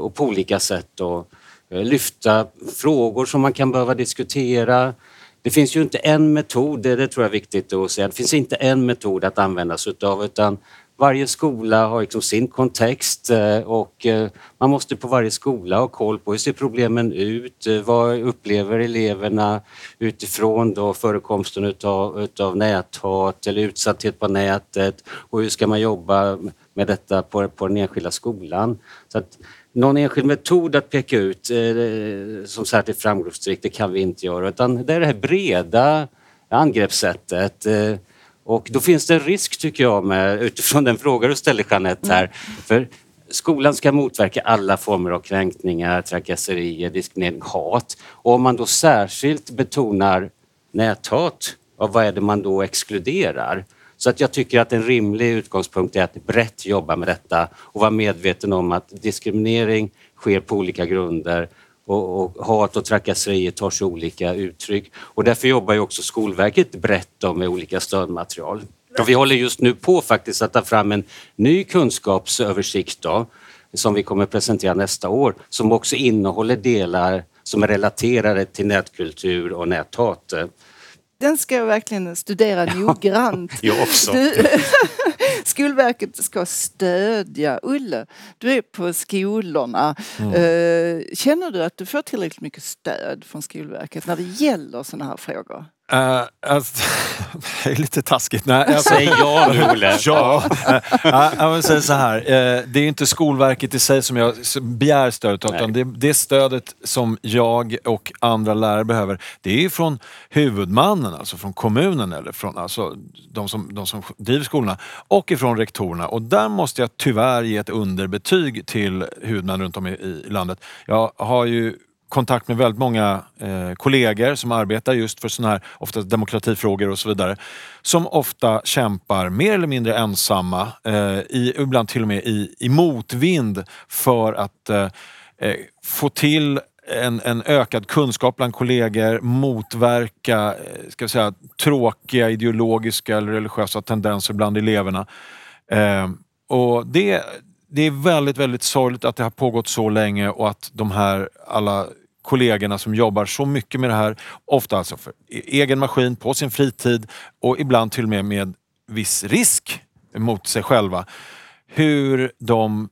Och 0.00 0.14
på 0.14 0.24
olika 0.24 0.60
sätt 0.60 0.88
då 0.94 1.26
Eh, 1.72 1.84
lyfta 1.84 2.46
frågor 2.76 3.26
som 3.26 3.40
man 3.40 3.52
kan 3.52 3.72
behöva 3.72 3.94
diskutera. 3.94 4.94
Det 5.42 5.50
finns 5.50 5.76
ju 5.76 5.82
inte 5.82 5.98
en 5.98 6.32
metod, 6.32 6.82
det, 6.82 7.08
tror 7.08 7.24
jag 7.24 7.28
är 7.28 7.32
viktigt 7.32 7.72
att 7.72 7.90
säga. 7.90 8.08
Det 8.08 8.14
finns 8.14 8.34
inte 8.34 8.56
en 8.56 8.86
metod 8.86 9.24
att 9.24 9.38
använda 9.38 9.78
sig 9.78 9.90
utav 9.90 10.24
utan 10.24 10.58
varje 10.96 11.26
skola 11.26 11.86
har 11.86 12.00
liksom 12.00 12.22
sin 12.22 12.48
kontext 12.48 13.30
eh, 13.30 13.58
och 13.58 14.06
eh, 14.06 14.28
man 14.58 14.70
måste 14.70 14.96
på 14.96 15.08
varje 15.08 15.30
skola 15.30 15.78
ha 15.78 15.88
koll 15.88 16.18
på 16.18 16.30
hur 16.30 16.38
ser 16.38 16.52
problemen 16.52 17.12
ut? 17.12 17.66
Vad 17.84 18.20
upplever 18.20 18.78
eleverna 18.78 19.60
utifrån 19.98 20.74
då 20.74 20.94
förekomsten 20.94 21.64
utav, 21.64 22.22
utav 22.22 22.56
näthat 22.56 23.46
eller 23.46 23.62
utsatthet 23.62 24.18
på 24.18 24.28
nätet 24.28 25.04
och 25.08 25.42
hur 25.42 25.48
ska 25.48 25.66
man 25.66 25.80
jobba 25.80 26.38
med 26.74 26.86
detta 26.86 27.22
på, 27.22 27.48
på 27.48 27.68
den 27.68 27.76
enskilda 27.76 28.10
skolan? 28.10 28.78
Så 29.08 29.18
att 29.18 29.38
någon 29.72 29.96
enskild 29.96 30.26
metod 30.26 30.76
att 30.76 30.90
peka 30.90 31.18
ut 31.18 31.50
eh, 31.50 32.46
som 32.46 32.64
särskilt 32.64 33.02
framgångsrik, 33.02 33.58
det 33.62 33.68
kan 33.68 33.92
vi 33.92 34.00
inte 34.00 34.26
göra. 34.26 34.48
Utan 34.48 34.86
det 34.86 34.94
är 34.94 35.00
det 35.00 35.06
här 35.06 35.14
breda 35.14 36.08
angreppssättet. 36.48 37.66
Eh, 37.66 37.94
och 38.44 38.68
då 38.72 38.80
finns 38.80 39.06
det 39.06 39.14
en 39.14 39.20
risk 39.20 39.58
tycker 39.58 39.84
jag 39.84 40.04
med, 40.04 40.42
utifrån 40.42 40.84
den 40.84 40.98
fråga 40.98 41.28
du 41.28 41.34
ställer 41.34 41.64
Jeanette 41.70 42.12
här. 42.12 42.24
Mm. 42.24 42.62
För 42.62 42.88
skolan 43.30 43.74
ska 43.74 43.92
motverka 43.92 44.40
alla 44.40 44.76
former 44.76 45.10
av 45.10 45.20
kränkningar, 45.20 46.02
trakasserier, 46.02 46.90
diskriminering, 46.90 47.42
hat. 47.42 47.96
Och 48.04 48.32
om 48.32 48.42
man 48.42 48.56
då 48.56 48.66
särskilt 48.66 49.50
betonar 49.50 50.30
näthat, 50.72 51.56
vad 51.76 52.04
är 52.04 52.12
det 52.12 52.20
man 52.20 52.42
då 52.42 52.62
exkluderar? 52.62 53.64
Så 54.02 54.10
att 54.10 54.20
jag 54.20 54.32
tycker 54.32 54.60
att 54.60 54.72
en 54.72 54.82
rimlig 54.82 55.30
utgångspunkt 55.30 55.96
är 55.96 56.02
att 56.02 56.26
brett 56.26 56.66
jobba 56.66 56.96
med 56.96 57.08
detta 57.08 57.48
och 57.54 57.80
vara 57.80 57.90
medveten 57.90 58.52
om 58.52 58.72
att 58.72 59.02
diskriminering 59.02 59.90
sker 60.16 60.40
på 60.40 60.56
olika 60.56 60.86
grunder 60.86 61.48
och, 61.86 62.20
och 62.20 62.46
hat 62.46 62.76
och 62.76 62.84
trakasserier 62.84 63.50
tar 63.50 63.70
sig 63.70 63.84
olika 63.84 64.34
uttryck. 64.34 64.92
Och 64.96 65.24
därför 65.24 65.48
jobbar 65.48 65.74
ju 65.74 65.80
också 65.80 66.02
Skolverket 66.02 66.72
brett 66.72 67.22
med 67.34 67.48
olika 67.48 67.80
stödmaterial. 67.80 68.62
Och 68.98 69.08
vi 69.08 69.12
håller 69.12 69.36
just 69.36 69.60
nu 69.60 69.74
på 69.74 70.00
faktiskt 70.00 70.42
att 70.42 70.52
ta 70.52 70.62
fram 70.62 70.92
en 70.92 71.04
ny 71.36 71.64
kunskapsöversikt 71.64 73.02
då, 73.02 73.26
som 73.74 73.94
vi 73.94 74.02
kommer 74.02 74.26
presentera 74.26 74.74
nästa 74.74 75.08
år 75.08 75.34
som 75.48 75.72
också 75.72 75.96
innehåller 75.96 76.56
delar 76.56 77.24
som 77.42 77.62
är 77.62 77.68
relaterade 77.68 78.44
till 78.44 78.66
nätkultur 78.66 79.52
och 79.52 79.68
näthat. 79.68 80.34
Den 81.22 81.38
ska 81.38 81.54
jag 81.54 81.66
verkligen 81.66 82.16
studera 82.16 82.64
noggrant. 82.64 83.52
jag 83.62 83.82
också. 83.82 84.12
Du, 84.12 84.34
Skolverket 85.44 86.24
ska 86.24 86.46
stödja. 86.46 87.60
Ulle, 87.62 88.06
du 88.38 88.52
är 88.52 88.62
på 88.62 88.92
skolorna. 88.92 89.96
Mm. 90.18 90.32
Eh, 90.32 91.04
känner 91.14 91.50
du 91.50 91.64
att 91.64 91.76
du 91.76 91.86
får 91.86 92.02
tillräckligt 92.02 92.40
mycket 92.40 92.62
stöd 92.62 93.24
från 93.24 93.42
Skolverket 93.42 94.06
när 94.06 94.16
det 94.16 94.22
gäller 94.22 94.82
sådana 94.82 95.04
här 95.04 95.16
frågor? 95.16 95.64
Uh, 95.92 96.22
alltså, 96.46 96.82
det 97.64 97.70
är 97.70 97.76
lite 97.76 98.02
taskigt. 98.02 98.46
Nej, 98.46 98.64
alltså, 98.64 98.88
Säg 98.88 99.04
ja 99.04 99.50
nu 99.52 99.64
Olle. 99.64 99.98
ja. 100.04 100.42
Uh, 100.68 101.32
jag 101.38 101.52
vill 101.54 101.62
säga 101.62 101.80
så 101.80 101.92
här. 101.92 102.18
Uh, 102.18 102.66
det 102.66 102.80
är 102.80 102.88
inte 102.88 103.06
Skolverket 103.06 103.74
i 103.74 103.78
sig 103.78 104.02
som 104.02 104.16
jag 104.16 104.34
begär 104.62 105.10
stödet 105.10 105.44
utan 105.44 105.72
det, 105.72 105.84
det 105.84 106.14
stödet 106.14 106.74
som 106.84 107.18
jag 107.22 107.76
och 107.84 108.12
andra 108.20 108.54
lärare 108.54 108.84
behöver 108.84 109.18
det 109.40 109.64
är 109.64 109.68
från 109.68 109.98
huvudmannen, 110.30 111.14
alltså 111.14 111.36
från 111.36 111.52
kommunen 111.52 112.12
eller 112.12 112.32
från 112.32 112.58
alltså, 112.58 112.96
de, 113.30 113.48
som, 113.48 113.74
de 113.74 113.86
som 113.86 114.02
driver 114.16 114.44
skolorna 114.44 114.78
och 115.08 115.32
ifrån 115.32 115.58
rektorerna. 115.58 116.08
Och 116.08 116.22
där 116.22 116.48
måste 116.48 116.80
jag 116.80 116.96
tyvärr 116.96 117.42
ge 117.42 117.56
ett 117.56 117.68
underbetyg 117.68 118.66
till 118.66 119.04
huvudmän 119.22 119.62
runt 119.62 119.76
om 119.76 119.86
i, 119.86 119.90
i 119.90 120.24
landet. 120.28 120.64
Jag 120.86 121.12
har 121.16 121.44
ju 121.44 121.76
kontakt 122.12 122.48
med 122.48 122.56
väldigt 122.56 122.78
många 122.78 123.22
eh, 123.38 123.72
kollegor 123.74 124.34
som 124.34 124.52
arbetar 124.52 124.92
just 124.92 125.20
för 125.20 125.28
sådana 125.28 125.52
här, 125.52 125.62
ofta 125.78 126.02
demokratifrågor 126.02 126.88
och 126.88 126.98
så 126.98 127.08
vidare. 127.08 127.36
Som 127.82 128.06
ofta 128.06 128.60
kämpar 128.64 129.28
mer 129.28 129.54
eller 129.54 129.66
mindre 129.66 129.96
ensamma, 129.98 130.68
eh, 130.84 131.18
i, 131.18 131.54
ibland 131.58 131.88
till 131.88 132.02
och 132.02 132.08
med 132.08 132.24
i, 132.24 132.54
i 132.58 132.68
motvind 132.68 133.64
för 133.88 134.32
att 134.32 134.70
eh, 134.70 134.88
eh 135.38 135.56
få 135.84 136.08
till 136.08 136.60
en, 136.88 137.20
en, 137.24 137.42
ökad 137.46 137.86
kunskap 137.86 138.36
bland 138.36 138.54
kollegor, 138.54 139.20
motverka 139.20 140.54
eh, 140.54 140.90
ska 140.90 141.08
säga, 141.08 141.34
tråkiga 141.62 142.30
ideologiska 142.30 143.16
eller 143.16 143.32
religiösa 143.32 143.82
tendenser 143.82 144.34
bland 144.34 144.56
eleverna. 144.58 145.06
Eh, 145.70 146.10
och 146.48 146.86
det, 146.86 147.22
det 147.68 147.82
är 147.82 148.02
väldigt, 148.04 148.38
väldigt 148.38 148.62
sorgligt 148.62 149.04
att 149.04 149.16
det 149.16 149.22
har 149.22 149.30
pågått 149.30 149.68
så 149.68 149.88
länge 149.88 150.28
och 150.28 150.50
att 150.50 150.70
de 150.72 150.90
här 150.90 151.28
alla 151.46 151.86
kollegorna 152.22 152.78
som 152.78 152.94
jobbar 152.94 153.24
så 153.24 153.46
mycket 153.46 153.80
med 153.80 153.90
det 153.90 153.96
här, 153.96 154.16
ofta 154.44 154.78
alltså 154.78 154.96
för 154.96 155.12
e-, 155.28 155.42
egen 155.46 155.78
maskin, 155.78 156.16
på 156.16 156.34
sin 156.34 156.50
fritid 156.50 157.06
och 157.42 157.60
ibland 157.60 157.92
till 157.92 158.02
och 158.02 158.08
med 158.08 158.24
med 158.24 158.54
viss 158.86 159.24
risk 159.24 159.82
mot 160.16 160.46
sig 160.46 160.62
själva. 160.62 161.06
Hur 161.66 162.32
de, 162.38 162.88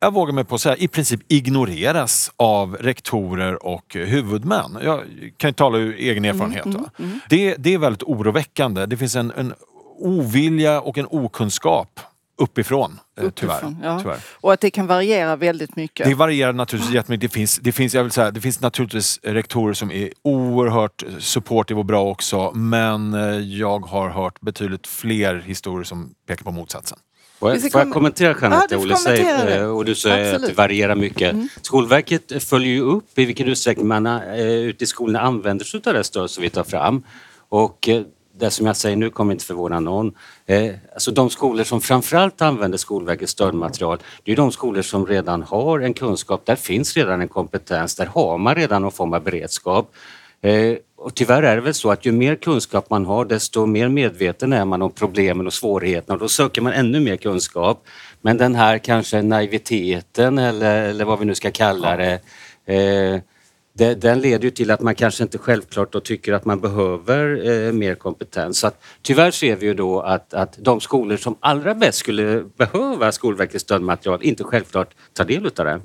jag 0.00 0.12
vågar 0.12 0.32
mig 0.32 0.44
på 0.44 0.54
att 0.54 0.60
säga, 0.60 0.76
i 0.76 0.88
princip 0.88 1.20
ignoreras 1.28 2.32
av 2.36 2.76
rektorer 2.76 3.66
och 3.66 3.94
huvudmän. 3.94 4.78
Jag 4.82 5.02
kan 5.36 5.50
ju 5.50 5.54
tala 5.54 5.78
ur 5.78 5.94
egen 5.94 6.24
mm, 6.24 6.36
erfarenhet. 6.36 6.64
Mm, 6.64 6.76
mm, 6.76 6.90
mm. 6.98 7.20
Det, 7.28 7.54
det 7.54 7.74
är 7.74 7.78
väldigt 7.78 8.02
oroväckande. 8.02 8.86
Det 8.86 8.96
finns 8.96 9.16
en, 9.16 9.32
en 9.36 9.54
ovilja 9.98 10.80
och 10.80 10.98
en 10.98 11.06
okunskap 11.10 12.00
uppifrån, 12.38 13.00
eh, 13.18 13.24
uppifrån 13.24 13.58
tyvärr, 13.60 13.76
ja. 13.82 14.00
tyvärr. 14.00 14.18
Och 14.32 14.52
att 14.52 14.60
det 14.60 14.70
kan 14.70 14.86
variera 14.86 15.36
väldigt 15.36 15.76
mycket. 15.76 16.06
Det 16.06 16.14
varierar 16.14 16.52
naturligtvis 16.52 16.94
jättemycket. 16.94 17.30
Det 17.30 17.34
finns, 17.34 17.58
det 17.58 17.72
finns, 17.72 17.94
jag 17.94 18.02
vill 18.02 18.12
säga, 18.12 18.30
det 18.30 18.40
finns 18.40 18.60
naturligtvis 18.60 19.20
rektorer 19.22 19.74
som 19.74 19.90
är 19.90 20.12
oerhört 20.22 21.04
supportive 21.18 21.80
och 21.80 21.86
bra 21.86 22.04
också 22.04 22.52
men 22.54 23.14
eh, 23.14 23.38
jag 23.38 23.86
har 23.86 24.08
hört 24.08 24.40
betydligt 24.40 24.86
fler 24.86 25.42
historier 25.46 25.84
som 25.84 26.14
pekar 26.26 26.44
på 26.44 26.50
motsatsen. 26.50 26.98
Får 27.38 27.50
jag, 27.50 27.72
får 27.72 27.80
jag 27.80 27.92
kommentera 27.92 28.36
Jeanette? 28.40 28.74
Ja, 28.74 28.78
Olle 28.80 28.96
säger, 28.96 29.66
och 29.66 29.84
du 29.84 29.94
säger 29.94 30.34
Absolut. 30.34 30.50
att 30.50 30.56
det 30.56 30.62
varierar 30.62 30.94
mycket. 30.94 31.32
Mm. 31.32 31.48
Skolverket 31.62 32.42
följer 32.42 32.72
ju 32.72 32.80
upp 32.80 33.18
i 33.18 33.24
vilken 33.24 33.48
utsträckning 33.48 33.88
man 33.88 34.06
ute 34.06 34.84
i 34.84 34.86
skolorna 34.86 35.20
använder 35.20 35.64
sig 35.64 35.80
av 35.86 35.94
det 35.94 36.04
stöd 36.04 36.30
som 36.30 36.42
vi 36.42 36.50
tar 36.50 36.64
fram. 36.64 37.02
Och 37.48 37.88
det 38.38 38.50
som 38.50 38.66
jag 38.66 38.76
säger 38.76 38.96
nu 38.96 39.10
kommer 39.10 39.32
inte 39.32 39.44
förvåna 39.44 39.80
någon. 39.80 40.14
Eh, 40.46 40.74
alltså 40.94 41.10
de 41.10 41.30
skolor 41.30 41.64
som 41.64 41.80
framförallt 41.80 42.42
använder 42.42 42.78
Skolverkets 42.78 43.32
stödmaterial, 43.32 43.98
det 44.22 44.32
är 44.32 44.36
de 44.36 44.52
skolor 44.52 44.82
som 44.82 45.06
redan 45.06 45.42
har 45.42 45.80
en 45.80 45.94
kunskap, 45.94 46.46
där 46.46 46.56
finns 46.56 46.96
redan 46.96 47.20
en 47.20 47.28
kompetens, 47.28 47.94
där 47.94 48.06
har 48.06 48.38
man 48.38 48.54
redan 48.54 48.82
någon 48.82 48.92
form 48.92 49.14
av 49.14 49.22
beredskap. 49.22 49.92
Eh, 50.42 50.76
och 50.96 51.14
tyvärr 51.14 51.42
är 51.42 51.56
det 51.56 51.62
väl 51.62 51.74
så 51.74 51.90
att 51.90 52.06
ju 52.06 52.12
mer 52.12 52.34
kunskap 52.34 52.90
man 52.90 53.06
har 53.06 53.24
desto 53.24 53.66
mer 53.66 53.88
medveten 53.88 54.52
är 54.52 54.64
man 54.64 54.82
om 54.82 54.90
problemen 54.90 55.46
och 55.46 55.52
svårigheterna 55.52 56.14
och 56.14 56.20
då 56.20 56.28
söker 56.28 56.62
man 56.62 56.72
ännu 56.72 57.00
mer 57.00 57.16
kunskap. 57.16 57.86
Men 58.20 58.36
den 58.36 58.54
här 58.54 58.78
kanske 58.78 59.22
naiviteten 59.22 60.38
eller, 60.38 60.82
eller 60.82 61.04
vad 61.04 61.18
vi 61.18 61.24
nu 61.24 61.34
ska 61.34 61.50
kalla 61.50 61.96
det 61.96 62.20
eh, 62.66 63.20
det, 63.78 63.94
den 63.94 64.20
leder 64.20 64.44
ju 64.44 64.50
till 64.50 64.70
att 64.70 64.80
man 64.80 64.94
kanske 64.94 65.22
inte 65.22 65.38
självklart 65.38 65.92
då 65.92 66.00
tycker 66.00 66.32
att 66.32 66.44
man 66.44 66.60
behöver 66.60 67.48
eh, 67.50 67.72
mer 67.72 67.94
kompetens. 67.94 68.58
Så 68.58 68.66
att, 68.66 68.82
tyvärr 69.02 69.30
ser 69.30 69.56
vi 69.56 69.66
ju 69.66 69.74
då 69.74 70.00
att, 70.00 70.34
att 70.34 70.58
de 70.58 70.80
skolor 70.80 71.16
som 71.16 71.36
allra 71.40 71.74
bäst 71.74 71.98
skulle 71.98 72.44
behöva 72.56 73.12
Skolverkets 73.12 73.64
stödmaterial 73.64 74.22
inte 74.22 74.44
självklart 74.44 74.94
tar 75.12 75.24
del 75.24 75.46
av 75.46 75.52
det. 75.52 75.80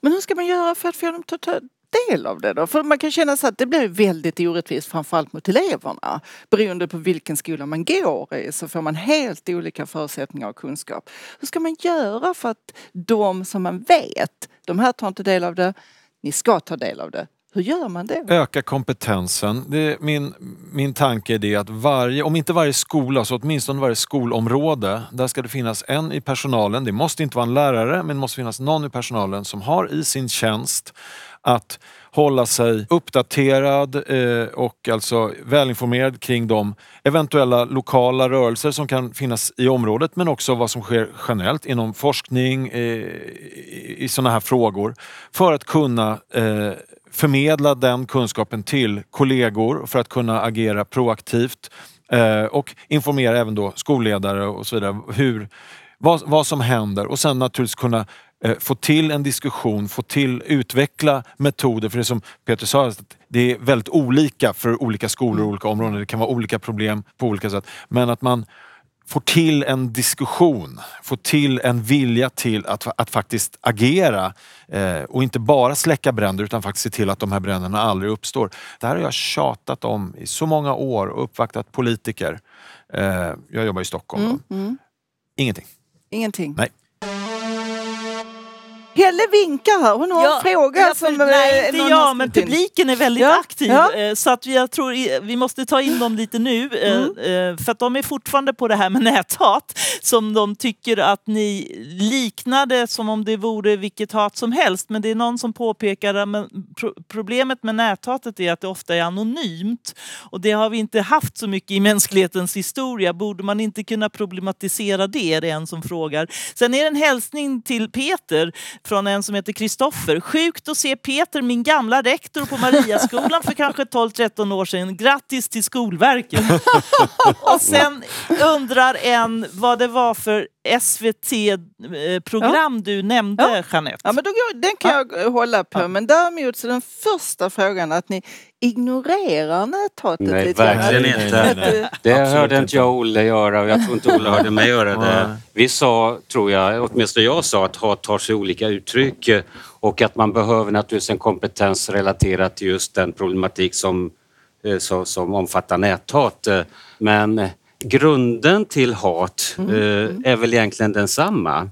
Men 0.00 0.12
hur 0.12 0.20
ska 0.20 0.34
man 0.34 0.46
göra 0.46 0.74
för 0.74 0.88
att 0.88 0.96
få 0.96 1.06
dem 1.06 1.22
att 1.32 1.40
ta 1.40 1.60
del 2.08 2.26
av 2.26 2.40
det 2.40 2.52
då? 2.52 2.66
För 2.66 2.82
man 2.82 2.98
kan 2.98 3.10
känna 3.10 3.36
sig 3.36 3.48
att 3.48 3.58
det 3.58 3.66
blir 3.66 3.88
väldigt 3.88 4.40
orättvist 4.40 4.88
framförallt 4.88 5.32
mot 5.32 5.48
eleverna. 5.48 6.20
Beroende 6.50 6.88
på 6.88 6.98
vilken 6.98 7.36
skola 7.36 7.66
man 7.66 7.84
går 7.84 8.34
i 8.34 8.52
så 8.52 8.68
får 8.68 8.82
man 8.82 8.94
helt 8.94 9.48
olika 9.48 9.86
förutsättningar 9.86 10.48
och 10.48 10.56
kunskap. 10.56 11.10
Hur 11.40 11.46
ska 11.46 11.60
man 11.60 11.76
göra 11.80 12.34
för 12.34 12.48
att 12.48 12.74
de 12.92 13.44
som 13.44 13.62
man 13.62 13.78
vet, 13.78 14.48
de 14.66 14.78
här 14.78 14.92
tar 14.92 15.08
inte 15.08 15.22
del 15.22 15.44
av 15.44 15.54
det, 15.54 15.74
ni 16.22 16.32
ska 16.32 16.60
ta 16.60 16.76
del 16.76 17.00
av 17.00 17.10
det. 17.10 17.26
Hur 17.54 17.62
gör 17.62 17.88
man 17.88 18.06
det? 18.06 18.24
Öka 18.28 18.62
kompetensen. 18.62 19.64
Det 19.68 20.00
min, 20.00 20.34
min 20.72 20.94
tanke 20.94 21.34
är 21.34 21.38
det 21.38 21.56
att 21.56 21.70
varje, 21.70 22.22
om 22.22 22.36
inte 22.36 22.52
varje 22.52 22.72
skola 22.72 23.24
så 23.24 23.36
åtminstone 23.36 23.80
varje 23.80 23.96
skolområde, 23.96 25.02
där 25.12 25.26
ska 25.26 25.42
det 25.42 25.48
finnas 25.48 25.84
en 25.88 26.12
i 26.12 26.20
personalen, 26.20 26.84
det 26.84 26.92
måste 26.92 27.22
inte 27.22 27.36
vara 27.36 27.46
en 27.46 27.54
lärare, 27.54 27.96
men 27.96 28.16
det 28.16 28.20
måste 28.20 28.36
finnas 28.36 28.60
någon 28.60 28.84
i 28.84 28.90
personalen 28.90 29.44
som 29.44 29.62
har 29.62 29.92
i 29.92 30.04
sin 30.04 30.28
tjänst 30.28 30.94
att 31.40 31.78
hålla 32.12 32.46
sig 32.46 32.86
uppdaterad 32.90 33.94
eh, 33.94 34.46
och 34.46 34.88
alltså 34.88 35.32
välinformerad 35.44 36.20
kring 36.20 36.46
de 36.46 36.74
eventuella 37.04 37.64
lokala 37.64 38.28
rörelser 38.28 38.70
som 38.70 38.86
kan 38.86 39.14
finnas 39.14 39.52
i 39.56 39.68
området 39.68 40.16
men 40.16 40.28
också 40.28 40.54
vad 40.54 40.70
som 40.70 40.82
sker 40.82 41.08
generellt 41.28 41.66
inom 41.66 41.94
forskning 41.94 42.68
eh, 42.68 43.06
i 43.96 44.06
sådana 44.10 44.30
här 44.30 44.40
frågor. 44.40 44.94
För 45.32 45.52
att 45.52 45.64
kunna 45.64 46.18
eh, 46.34 46.72
förmedla 47.12 47.74
den 47.74 48.06
kunskapen 48.06 48.62
till 48.62 49.02
kollegor 49.10 49.86
för 49.86 49.98
att 49.98 50.08
kunna 50.08 50.40
agera 50.40 50.84
proaktivt 50.84 51.70
och 52.50 52.74
informera 52.88 53.38
även 53.38 53.54
då 53.54 53.72
skolledare 53.76 54.46
och 54.46 54.66
så 54.66 54.76
vidare 54.76 55.00
hur, 55.14 55.48
vad, 55.98 56.22
vad 56.26 56.46
som 56.46 56.60
händer 56.60 57.06
och 57.06 57.18
sen 57.18 57.38
naturligtvis 57.38 57.74
kunna 57.74 58.06
Eh, 58.44 58.58
få 58.58 58.74
till 58.74 59.10
en 59.10 59.22
diskussion, 59.22 59.88
få 59.88 60.02
till, 60.02 60.42
utveckla 60.46 61.22
metoder. 61.36 61.88
För 61.88 61.98
det 61.98 62.04
som 62.04 62.20
Peter 62.44 62.66
sa, 62.66 62.92
det 63.28 63.52
är 63.52 63.58
väldigt 63.58 63.88
olika 63.88 64.52
för 64.52 64.82
olika 64.82 65.08
skolor 65.08 65.44
och 65.44 65.48
olika 65.48 65.68
områden. 65.68 66.00
Det 66.00 66.06
kan 66.06 66.20
vara 66.20 66.30
olika 66.30 66.58
problem 66.58 67.02
på 67.18 67.26
olika 67.26 67.50
sätt. 67.50 67.66
Men 67.88 68.10
att 68.10 68.22
man 68.22 68.46
får 69.06 69.20
till 69.20 69.62
en 69.62 69.92
diskussion, 69.92 70.80
får 71.02 71.16
till 71.16 71.60
en 71.64 71.82
vilja 71.82 72.30
till 72.30 72.66
att, 72.66 72.86
att 73.00 73.10
faktiskt 73.10 73.58
agera 73.60 74.34
eh, 74.68 75.02
och 75.02 75.22
inte 75.22 75.38
bara 75.38 75.74
släcka 75.74 76.12
bränder 76.12 76.44
utan 76.44 76.62
faktiskt 76.62 76.82
se 76.82 76.90
till 76.90 77.10
att 77.10 77.18
de 77.18 77.32
här 77.32 77.40
bränderna 77.40 77.80
aldrig 77.80 78.10
uppstår. 78.12 78.50
Det 78.80 78.86
här 78.86 78.96
har 78.96 79.02
jag 79.02 79.12
tjatat 79.12 79.84
om 79.84 80.14
i 80.18 80.26
så 80.26 80.46
många 80.46 80.74
år 80.74 81.06
och 81.06 81.24
uppvaktat 81.24 81.72
politiker. 81.72 82.40
Eh, 82.92 83.32
jag 83.50 83.66
jobbar 83.66 83.82
i 83.82 83.84
Stockholm. 83.84 84.24
Mm, 84.24 84.40
mm. 84.50 84.78
Ingenting. 85.36 85.66
Ingenting? 86.10 86.54
Nej. 86.56 86.68
Helle 88.94 89.22
vinkar 89.32 89.82
här, 89.82 89.94
hon 89.94 90.10
har 90.10 90.24
ja, 90.24 90.36
en 90.36 90.42
fråga. 90.42 90.80
Ja, 90.80 90.94
som, 90.94 91.14
nej, 91.14 91.66
inte 91.66 91.78
jag, 91.78 92.16
men 92.16 92.30
publiken 92.30 92.90
är 92.90 92.96
väldigt 92.96 93.22
ja, 93.22 93.40
aktiv. 93.40 93.70
Ja. 93.70 93.92
Eh, 93.92 94.14
så 94.14 94.30
att 94.30 94.46
jag 94.46 94.70
tror 94.70 95.20
vi 95.20 95.36
måste 95.36 95.66
ta 95.66 95.80
in 95.80 95.98
dem 95.98 96.16
lite 96.16 96.38
nu. 96.38 96.70
Eh, 96.72 96.96
mm. 96.96 97.58
För 97.58 97.72
att 97.72 97.78
de 97.78 97.96
är 97.96 98.02
fortfarande 98.02 98.54
på 98.54 98.68
det 98.68 98.76
här 98.76 98.90
med 98.90 99.02
näthat. 99.02 99.78
Som 100.02 100.34
de 100.34 100.56
tycker 100.56 100.96
att 100.96 101.26
ni 101.26 101.76
liknade 102.00 102.86
som 102.86 103.08
om 103.08 103.24
det 103.24 103.36
vore 103.36 103.76
vilket 103.76 104.12
hat 104.12 104.36
som 104.36 104.52
helst. 104.52 104.90
Men 104.90 105.02
det 105.02 105.10
är 105.10 105.14
någon 105.14 105.38
som 105.38 105.52
påpekar 105.52 106.14
att 106.14 106.48
problemet 107.08 107.62
med 107.62 107.74
näthatet 107.74 108.40
är 108.40 108.52
att 108.52 108.60
det 108.60 108.68
ofta 108.68 108.94
är 108.94 109.02
anonymt. 109.02 109.94
Och 110.30 110.40
det 110.40 110.52
har 110.52 110.70
vi 110.70 110.78
inte 110.78 111.00
haft 111.00 111.38
så 111.38 111.46
mycket 111.46 111.70
i 111.70 111.80
mänsklighetens 111.80 112.56
historia. 112.56 113.12
Borde 113.12 113.42
man 113.42 113.60
inte 113.60 113.84
kunna 113.84 114.10
problematisera 114.10 115.06
det? 115.06 115.40
Det 115.40 115.50
är 115.50 115.54
en 115.54 115.66
som 115.66 115.82
frågar. 115.82 116.26
Sen 116.54 116.74
är 116.74 116.80
det 116.80 116.88
en 116.88 116.96
hälsning 116.96 117.62
till 117.62 117.90
Peter 117.90 118.52
från 118.88 119.06
en 119.06 119.22
som 119.22 119.34
heter 119.34 119.52
Kristoffer. 119.52 120.20
Sjukt 120.20 120.68
att 120.68 120.76
se 120.76 120.96
Peter, 120.96 121.42
min 121.42 121.62
gamla 121.62 122.02
rektor 122.02 122.46
på 122.46 122.56
Mariaskolan 122.56 123.42
för 123.42 123.52
kanske 123.52 123.84
12-13 123.84 124.52
år 124.54 124.64
sedan. 124.64 124.96
Grattis 124.96 125.48
till 125.48 125.64
Skolverket! 125.64 126.44
och 127.40 127.60
sen 127.60 128.04
undrar 128.40 128.94
en 128.94 129.46
vad 129.52 129.78
det 129.78 129.86
var 129.88 130.14
för 130.14 130.48
SVT-program 130.80 132.76
eh, 132.76 132.82
du 132.82 133.02
nämnde, 133.02 133.42
Ja. 133.42 133.62
Jeanette. 133.72 133.98
Ja, 134.04 134.12
men 134.12 134.24
då, 134.24 134.30
den 134.54 134.76
kan 134.78 134.90
jag 134.90 135.30
hålla 135.30 135.64
på. 135.64 135.88
Men 135.88 136.06
däremot 136.06 136.56
så 136.56 136.66
den 136.66 136.80
första 136.80 137.50
frågan 137.50 137.92
att 137.92 138.08
ni 138.08 138.22
ignorerar 138.62 139.66
näthatet 139.66 140.26
Nej, 140.26 140.44
lite 140.44 140.62
verkligen 140.62 141.02
Nej, 141.02 141.24
inte. 141.24 141.44
nej, 141.44 141.54
nej. 141.56 141.82
Att, 141.82 142.02
Det 142.02 142.12
Absolut 142.12 142.32
hörde 142.32 142.54
inte 142.54 142.62
inte. 142.62 142.76
jag 142.76 142.94
Olle 142.94 143.22
göra 143.24 143.60
och 143.60 143.68
jag 143.68 143.84
tror 143.84 143.94
inte 143.94 144.16
Olle 144.16 144.30
hörde 144.30 144.50
mig 144.50 144.68
göra 144.68 144.96
det. 144.96 145.36
Vi 145.52 145.68
sa, 145.68 146.18
tror 146.32 146.50
jag, 146.50 146.90
åtminstone 146.90 147.24
jag 147.24 147.44
sa 147.44 147.64
att 147.64 147.76
hat 147.76 148.02
tar 148.02 148.18
sig 148.18 148.34
olika 148.34 148.68
uttryck 148.68 149.30
och 149.80 150.02
att 150.02 150.16
man 150.16 150.32
behöver 150.32 150.70
naturligtvis 150.70 151.10
en 151.10 151.18
kompetens 151.18 151.90
relaterat 151.90 152.56
till 152.56 152.66
just 152.66 152.94
den 152.94 153.12
problematik 153.12 153.74
som, 153.74 154.10
eh, 154.64 154.78
som, 154.78 155.06
som 155.06 155.34
omfattar 155.34 155.78
näthat. 155.78 156.48
Men 156.98 157.48
grunden 157.84 158.64
till 158.64 158.94
hat 158.94 159.56
eh, 159.58 159.64
är 160.32 160.36
väl 160.36 160.54
egentligen 160.54 160.92
densamma. 160.92 161.58
Eh, 161.58 161.68